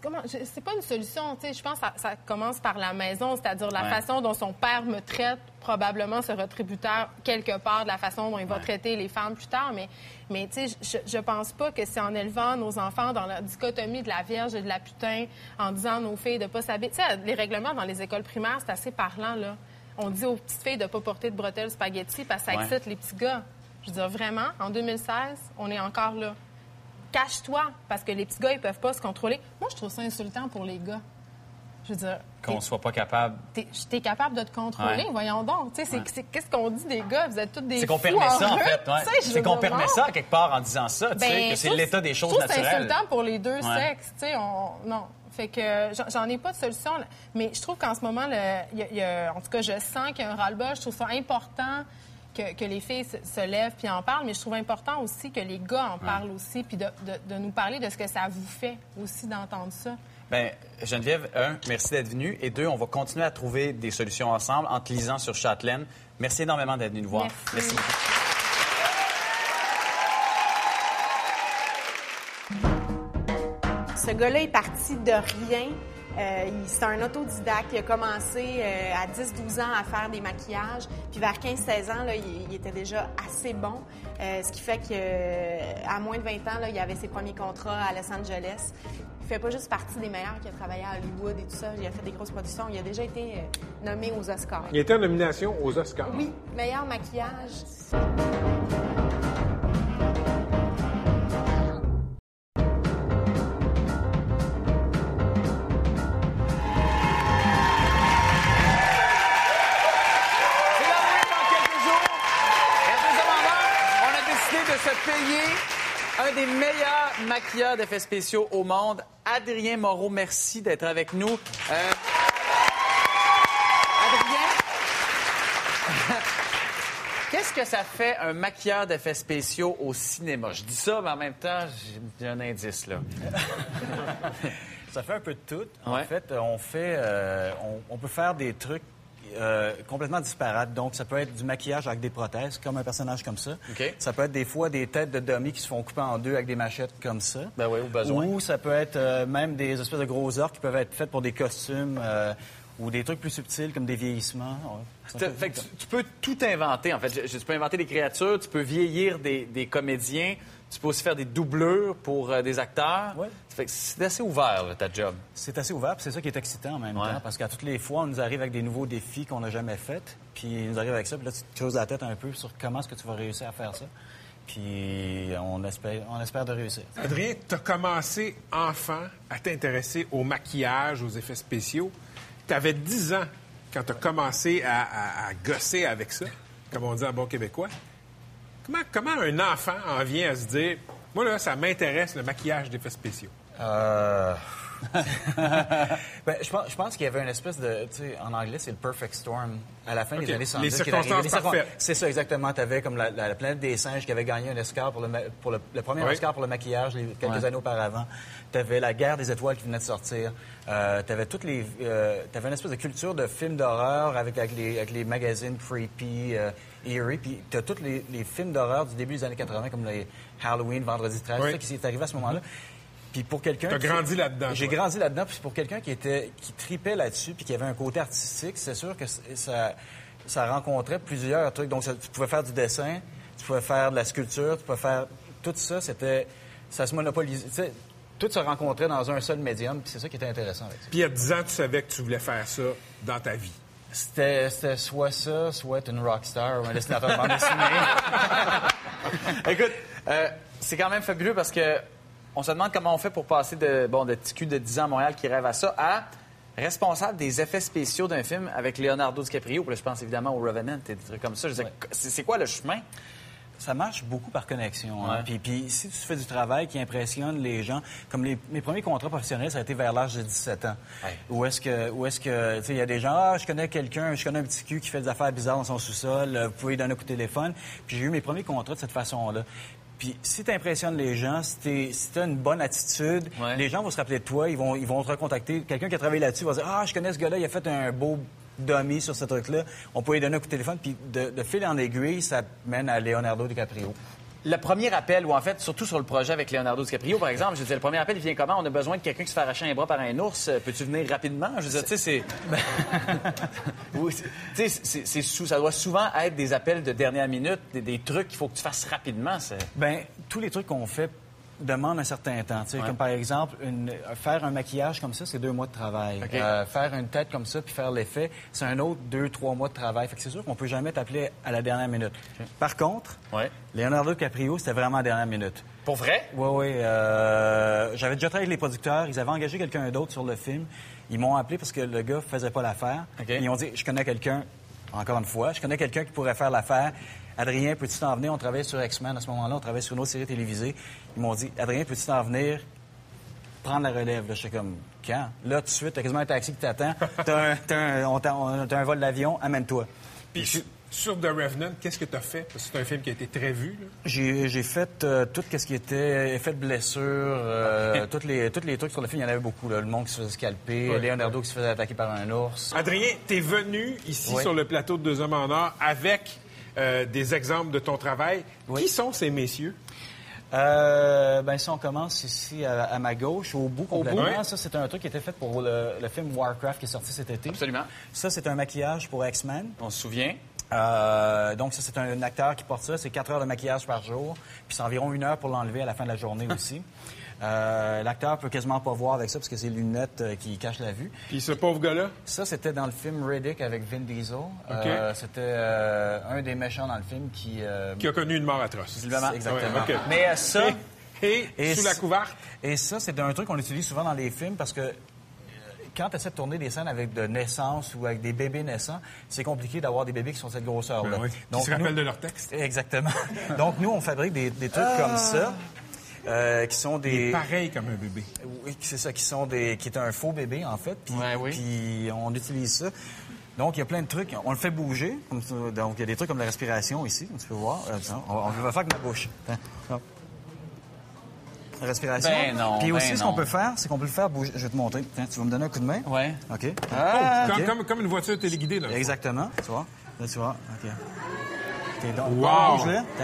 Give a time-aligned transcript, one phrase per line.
[0.01, 1.53] comment- c'est pas une solution, tu sais.
[1.53, 3.89] Je pense que ça, ça commence par la maison, c'est-à-dire la Ouais.
[3.89, 8.38] façon dont son père me traite probablement sera tributaire quelque part de la façon dont
[8.39, 8.62] il va Ouais.
[8.62, 9.72] traiter les femmes plus tard.
[9.74, 9.89] Mais,
[10.30, 13.41] mais tu sais, je, je pense pas que c'est en élevant nos enfants dans la
[13.41, 15.26] dichotomie de la vierge et de la putain,
[15.57, 16.91] en disant à nos filles de pas s'habiller.
[16.91, 19.55] Tu sais, les règlements dans les écoles primaires, c'est assez parlant, là.
[19.97, 22.64] On dit aux petites filles de pas porter de bretelles spaghetti parce que ça Ouais.
[22.66, 23.43] excite les petits gars.
[23.84, 26.36] Je veux dire, vraiment, en 2016, on est encore là
[27.12, 29.39] cache-toi, parce que les petits gars, ils peuvent pas se contrôler.
[29.60, 31.01] Moi, je trouve ça insultant pour les gars.
[31.86, 33.38] Je veux dire, Qu'on soit pas capable.
[33.53, 35.12] t'es t'es capable de te contrôler, Ouais.
[35.12, 35.74] voyons donc.
[35.74, 36.03] Tu sais, c'est- Ouais.
[36.14, 37.28] c'est- qu'est-ce qu'on dit des gars?
[37.28, 38.82] Vous êtes tous des C'est qu'on permet ça, en fait.
[38.88, 39.22] ouais.
[39.22, 42.01] C'est qu'on permet ça, quelque part, en disant ça, Ben, que je c'est trouve- l'état
[42.01, 42.76] des choses que C'est naturelles.
[42.84, 44.14] insultant pour les deux sexes.
[44.14, 44.72] Tu sais, on...
[44.88, 45.03] Non.
[45.32, 45.62] Fait que
[45.93, 46.97] j'en- j'en ai pas de solution.
[46.97, 47.05] là.
[47.34, 49.49] Mais je trouve qu'en ce moment, le- il y a- il y a- en tout
[49.49, 50.74] cas, je sens qu'il y a un ras-le-bas.
[50.76, 51.86] Je trouve ça important
[52.41, 54.25] que, que les filles se, lèvent puis en parlent.
[54.25, 57.39] Mais je trouve important aussi que les gars en parlent aussi puis de, de- de
[57.39, 59.95] nous parler de ce que ça vous fait aussi d'entendre ça.
[60.31, 60.51] Ben,
[60.83, 62.37] Geneviève, un, merci d'être venue.
[62.41, 65.85] Et deux, on va continuer à trouver des solutions ensemble en te lisant sur Châtelaine.
[66.19, 67.27] Merci énormément d'être venu nous voir.
[67.53, 67.75] Merci.
[67.75, 67.83] beaucoup.
[73.95, 75.67] Ce gars-là est parti de rien.
[76.18, 77.68] Euh, c'est un autodidacte.
[77.74, 80.88] Il a commencé euh, à 10-12 ans à faire des maquillages.
[81.12, 83.82] Puis vers 15-16 ans, là, il, il était déjà assez bon.
[84.20, 87.80] Euh, ce qui fait qu'à moins de 20 ans, là, il avait ses premiers contrats
[87.89, 88.74] à Los Angeles.
[89.22, 91.68] Il fait pas juste partie des meilleurs qui a travaillé à Hollywood et tout ça.
[91.78, 92.66] Il a fait des grosses productions.
[92.72, 93.36] Il a déjà été
[93.86, 94.66] nommé aux Oscars.
[94.72, 96.10] Il était en nomination aux Oscars.
[96.16, 97.64] Oui, meilleur maquillage.
[116.30, 119.01] un des meilleurs maquilleurs d'effets spéciaux au monde.
[119.25, 121.27] Adrien Moreau, merci d'être avec nous.
[121.30, 121.91] Euh,
[124.07, 124.39] Adrien?
[127.32, 130.51] Qu'est-ce que ça fait un maquilleur d'effets spéciaux au cinéma?
[130.51, 131.65] Je dis ça, mais en même temps,
[132.19, 132.97] j'ai un indice, là.
[134.91, 135.67] ça fait un peu de tout.
[135.86, 136.95] En fait, on fait...
[136.97, 137.51] Euh,
[137.89, 138.84] on peut faire des trucs
[139.38, 140.73] euh, complètement disparates.
[140.73, 143.51] Donc, ça peut être du maquillage avec des prothèses, comme un personnage comme ça.
[143.97, 146.34] Ça peut être des fois des têtes de dummies qui se font couper en deux
[146.34, 147.41] avec des machettes comme ça.
[147.57, 148.25] Ben oui, au besoin.
[148.25, 151.09] Ou ça peut être euh, même des espèces de gros orques qui peuvent être faits
[151.11, 152.34] pour des costumes euh,
[152.80, 154.57] ou des trucs plus subtils comme des vieillissements.
[155.05, 157.09] Fait- fait que tu, tu peux tout inventer, en fait.
[157.09, 160.36] Je- je- Tu peux inventer des créatures, tu peux vieillir des, des comédiens,
[160.71, 163.15] tu peux aussi faire des doublures pour euh, des acteurs.
[163.17, 163.27] Ouais.
[163.60, 165.14] Ça fait que c'est assez ouvert, là, ta job.
[165.34, 167.12] C'est assez ouvert, puis c'est ça qui est excitant en même Ouais.
[167.12, 169.49] temps, parce qu'à toutes les fois, on nous arrive avec des nouveaux défis qu'on n'a
[169.49, 172.01] jamais faits, puis ils nous arrive avec ça, puis là, tu te creuses la tête
[172.03, 173.84] un peu sur comment est-ce que tu vas réussir à faire ça.
[174.47, 176.84] Puis on espère, on espère de réussir.
[176.95, 181.91] Adrien, tu as commencé enfant à t'intéresser au maquillage, aux effets spéciaux.
[182.47, 183.26] Tu avais 10 ans
[183.74, 186.26] quand tu as commencé à, à- à gosser avec ça,
[186.72, 187.68] comme on dit en bon québécois.
[188.66, 190.78] Comment, comment un enfant en vient à se dire
[191.14, 193.30] Moi, là, ça m'intéresse le maquillage d'effets spéciaux?
[193.60, 194.34] Euh...
[196.26, 198.60] ben, je pense, je pense qu'il y avait une espèce de, tu sais, en anglais,
[198.60, 199.57] c'est le perfect storm.
[199.86, 200.64] À la fin des années 70.
[200.64, 201.68] Les circonstances parfaites.
[201.78, 202.53] C'est ça, exactement.
[202.53, 205.01] Tu avais comme la, la- la planète des singes qui avait gagné un Oscar pour
[205.01, 206.12] le, ma- pour le, le premier Oui.
[206.12, 207.45] Oscar pour le maquillage les- quelques Ouais.
[207.45, 208.05] années auparavant.
[208.51, 210.32] Tu avais la guerre des étoiles qui venait de sortir.
[210.68, 214.55] Euh, tu avais toutes les, euh, une espèce de culture de films d'horreur avec, avec,
[214.55, 216.51] les, avec les magazines creepy, euh,
[216.86, 217.18] eerie.
[217.18, 220.07] Puis tu as tous les, les films d'horreur du début des années 80 comme les
[220.43, 221.45] Halloween, Vendredi 13, Oui.
[221.47, 222.39] tout ça qui s'est arrivé à ce moment-là.
[223.12, 225.26] Puis pour quelqu'un T'as grandi là-dedans, J'ai grandi là-dedans.
[225.26, 228.76] Puis pour quelqu'un qui était qui tripait là-dessus, puis qui avait un côté artistique, c'est
[228.76, 229.76] sûr que ça
[230.28, 231.70] ça rencontrait plusieurs trucs.
[231.70, 232.99] Donc ça- tu pouvais faire du dessin,
[233.38, 235.07] tu pouvais faire de la sculpture, tu pouvais faire
[235.41, 235.82] tout ça.
[235.82, 236.28] C'était
[236.70, 237.47] ça se monopolisait.
[237.47, 237.74] tu sais,
[238.20, 239.82] Tout se rencontrait dans un seul médium.
[239.82, 240.88] Puis c'est ça qui était intéressant avec ça.
[240.89, 242.62] Puis il y a 10 ans, tu savais que tu voulais faire ça
[243.03, 243.51] dans ta vie.
[243.91, 247.49] C'était c'était soit ça, soit être une rockstar ou un dessinateur de bande dessinée.
[249.49, 249.72] Écoute,
[250.07, 250.30] euh,
[250.60, 251.78] c'est quand même fabuleux parce que
[252.36, 254.80] on se demande comment on fait pour passer de, bon, de petit cul de 10
[254.80, 256.03] ans à Montréal qui rêve à ça à
[256.57, 259.63] responsable des effets spéciaux d'un film avec Leonardo DiCaprio.
[259.63, 261.47] Puis là, je pense évidemment au Revenant et des trucs comme ça.
[261.49, 261.55] Je
[261.91, 262.80] c'est quoi le chemin?
[263.57, 265.05] Ça marche beaucoup par connexion.
[265.05, 265.17] hein.
[265.17, 265.23] Ouais.
[265.25, 268.82] Puis, puis si tu fais du travail qui impressionne les gens, comme les, mes premiers
[268.82, 270.75] contrats professionnels, ça a été vers l'âge de 17 ans.
[271.03, 271.17] Ouais.
[271.30, 273.45] Où est-ce que, où est-ce que, tu sais, il y a des gens, ah, je
[273.45, 276.38] connais quelqu'un, je connais un petit cul qui fait des affaires bizarres dans son sous-sol,
[276.38, 277.53] euh, vous pouvez lui donner un coup de téléphone.
[277.86, 279.43] Puis j'ai eu mes premiers contrats de cette façon-là.
[279.99, 283.55] Puis si tu impressionnes les gens, si tu si as une bonne attitude, Ouais.
[283.57, 285.61] les gens vont se rappeler de toi, ils vont, ils vont te recontacter.
[285.61, 287.67] Quelqu'un qui a travaillé là-dessus va dire Ah, je connais ce gars-là, il a fait
[287.67, 288.17] un beau
[288.57, 289.63] dummy sur ce truc-là.
[289.93, 290.77] On peut lui donner un coup de téléphone.
[290.81, 293.93] Puis de, de fil en aiguille, ça mène à Leonardo DiCaprio.
[294.49, 297.55] Le premier appel, ou en fait, surtout sur le projet avec Leonardo DiCaprio, par exemple,
[297.55, 298.55] je disais, le premier appel, il vient comment?
[298.57, 300.47] On a besoin de quelqu'un qui se fait arracher un bras par un ours.
[300.47, 301.51] Euh, Peux-tu venir rapidement?
[301.59, 302.23] Je dire, tu sais, c'est...
[304.55, 308.27] Tu sais, c'est- ça doit souvent être des appels de dernière minute, des, des trucs
[308.29, 309.37] qu'il faut que tu fasses rapidement.
[309.75, 311.09] Ben, tous les trucs qu'on fait
[311.60, 312.64] demandent un certain temps.
[312.64, 312.86] tu sais, Ouais.
[312.88, 316.22] Comme par exemple, une- faire un maquillage comme ça, c'est deux mois de travail.
[316.34, 319.68] Euh, faire une tête comme ça puis faire l'effet, c'est un autre deux, trois mois
[319.70, 320.07] de travail.
[320.07, 322.14] Fait que c'est sûr qu'on peut jamais t'appeler à la dernière minute.
[322.60, 323.51] Par contre, Ouais.
[323.76, 325.64] Leonardo DiCaprio, c'était vraiment à la dernière minute.
[325.86, 326.30] Pour vrai?
[326.34, 326.74] Oui, oui.
[326.78, 329.07] euh, J'avais déjà travaillé avec les producteurs.
[329.07, 330.66] Ils avaient engagé quelqu'un d'autre sur le film.
[331.10, 333.05] Ils m'ont appelé parce que le gars faisait pas l'affaire.
[333.28, 334.43] Ils ont dit, je connais quelqu'un,
[334.93, 336.91] encore une fois, je connais quelqu'un qui pourrait faire l'affaire.
[337.39, 338.33] Adrien, peux-tu t'en venir?
[338.33, 339.55] On travaillait sur X-Men à ce moment-là.
[339.55, 340.75] On travaillait sur une autre série télévisée.
[341.15, 342.59] Ils m'ont dit, Adrien, peux-tu t'en venir?
[343.63, 344.27] Prendre la relève?
[344.27, 344.75] Là, j'étais comme,
[345.05, 345.29] quand?
[345.45, 346.93] Là, tout de suite, t'as quasiment un taxi qui t'attend.
[347.25, 349.87] T'as un, t'as un- on t'a- on- t'as un vol d'avion, amène-toi.
[350.33, 350.61] Puis sur-
[350.91, 352.47] sur The Revenant, qu'est-ce que tu as fait?
[352.51, 353.77] Parce que c'est un film qui a été très vu.
[354.05, 358.77] J'ai fait euh, tout ce qui était effet de blessure, euh, tous les, tous les
[358.77, 359.69] trucs sur le film, il y en avait beaucoup.
[359.69, 359.79] là.
[359.81, 360.97] Le monde qui se faisait scalper.
[360.99, 362.73] Leonardo qui se faisait attaquer par un ours.
[362.75, 364.41] Adrien, tu es venu ici Oui.
[364.41, 366.39] sur le plateau de Deux Hommes en Or avec
[366.78, 368.43] euh, des exemples de ton travail.
[368.67, 368.84] Oui.
[368.84, 369.76] Qui sont ces messieurs?
[370.51, 374.43] Euh, ben, si on commence ici à, à ma gauche, au bout complètement, bout?
[374.43, 377.11] ça c'est un truc qui était fait pour le, le film Warcraft qui est sorti
[377.11, 377.49] cet été.
[377.49, 377.84] Absolument.
[378.11, 379.67] Ça c'est un maquillage pour X-Men.
[379.80, 380.34] On se souvient.
[380.72, 384.03] Euh, donc ça c'est un, acteur qui porte ça, c'est 4 heures de maquillage par
[384.03, 384.36] jour,
[384.67, 386.82] puis c'est environ une heure pour l'enlever à la fin de la journée aussi.
[387.41, 390.57] Euh, L'acteur peut quasiment pas voir avec ça parce que c'est les lunettes euh, qui
[390.57, 391.11] cachent la vue.
[391.29, 392.09] Puis ce pauvre gars-là?
[392.25, 394.37] Ça, c'était dans le film Riddick avec Vin Diesel.
[394.69, 397.61] Euh, c'était euh, un des méchants dans le film qui...
[397.97, 399.03] Qui a connu une mort atroce.
[399.05, 399.85] Exactement.
[399.87, 399.95] Ouais.
[400.09, 400.63] Mais ça...
[401.21, 402.33] Et, Et sous la couverte?
[402.63, 404.93] Et ça, c'est un truc qu'on utilise souvent dans les films parce que
[405.95, 409.01] quand tu essaies de tourner des scènes avec de naissance ou avec des bébés naissants,
[409.27, 411.17] c'est compliqué d'avoir des bébés qui sont de cette grosseur-là.
[411.17, 411.29] Ben oui.
[411.59, 412.53] Qui se rappellent de leur texte.
[412.53, 413.09] Exactement.
[413.57, 415.53] Donc, nous, on fabrique des, des trucs comme ça.
[416.28, 418.24] Euh, qui sont Il est des pareil comme un bébé.
[418.65, 421.36] oui c'est ça qui sont des qui est un faux bébé en fait puis Ouais,
[421.36, 421.51] oui.
[421.51, 422.86] puis on utilise ça
[423.57, 424.34] Donc, il y a plein de trucs.
[424.45, 425.17] On le fait bouger.
[425.30, 425.53] comme ça.
[425.76, 427.80] Donc, il y a des trucs comme la respiration ici, comme tu peux voir.
[427.89, 427.97] Euh,
[428.30, 429.28] on, va faire avec ma bouche.
[431.82, 432.30] La respiration.
[432.30, 434.51] Ben non, Puis aussi, ben ce qu'on peut faire, c'est qu'on peut le faire bouger.
[434.55, 435.01] Je vais te montrer.
[435.15, 436.01] Tiens, tu vas me donner un coup de main?
[436.07, 436.36] Ouais.
[436.51, 436.65] OK.
[436.65, 436.95] Oh,
[437.47, 437.65] comme, OK.
[437.65, 438.89] comme- comme une voiture téléguidée, là.
[438.91, 439.49] Exactement.
[439.57, 439.86] Tu vois?
[440.20, 440.55] Là, tu vois?
[440.84, 440.89] OK.
[442.15, 442.77] Donc, Wow.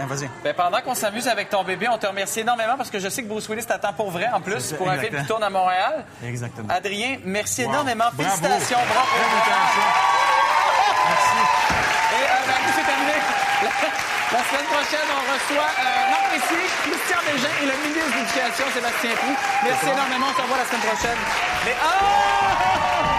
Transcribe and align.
vas-y. 0.06 0.28
Ben, 0.44 0.54
pendant 0.54 0.80
qu'on 0.80 0.94
s'amuse 0.94 1.26
avec 1.28 1.48
ton 1.50 1.62
bébé, 1.64 1.88
on 1.88 1.98
te 1.98 2.06
remercie 2.06 2.40
énormément 2.40 2.76
parce 2.76 2.90
que 2.90 2.98
je 2.98 3.08
sais 3.08 3.22
que 3.22 3.28
Bruce 3.28 3.48
Willis 3.48 3.64
t'attend 3.66 3.92
pour 3.92 4.10
vrai, 4.10 4.28
en 4.32 4.40
plus, 4.40 4.72
pour 4.74 4.88
un 4.90 4.98
film 4.98 5.16
qui 5.18 5.26
tourne 5.26 5.42
à 5.42 5.50
Montréal. 5.50 6.04
Exactement. 6.24 6.68
Adrien, 6.70 7.18
merci 7.24 7.64
Wow. 7.64 7.70
énormément. 7.70 8.04
Bravo. 8.12 8.36
Félicitations. 8.36 8.78
Bravo. 8.92 9.08
Intéressant. 9.16 9.92
Et 12.12 12.22
euh, 12.22 12.26
ben, 12.46 12.54
c'est 12.74 12.86
terminé. 12.86 13.12
La, 13.62 13.70
la 14.38 14.44
semaine 14.44 14.66
prochaine, 14.66 15.08
on 15.10 15.22
reçoit 15.32 15.70
euh, 15.80 16.10
non 16.10 16.22
ici, 16.36 16.60
Christian 16.82 17.20
Bégin 17.26 17.54
et 17.62 17.66
le 17.66 17.72
ministre 17.82 18.10
de 18.12 18.16
l'Éducation, 18.20 18.66
Sébastien 18.74 19.10
Prou. 19.16 19.34
Merci 19.64 19.88
énormément. 19.90 20.26
On 20.30 20.34
se 20.36 20.42
revoit 20.42 20.58
la 20.58 20.64
semaine 20.66 20.82
prochaine. 20.82 21.18
Mais 21.64 21.74
ah! 21.82 23.15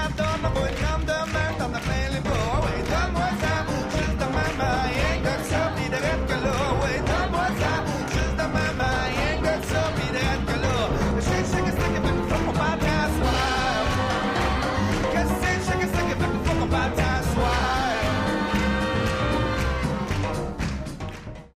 have 0.00 0.16
done 0.16 0.69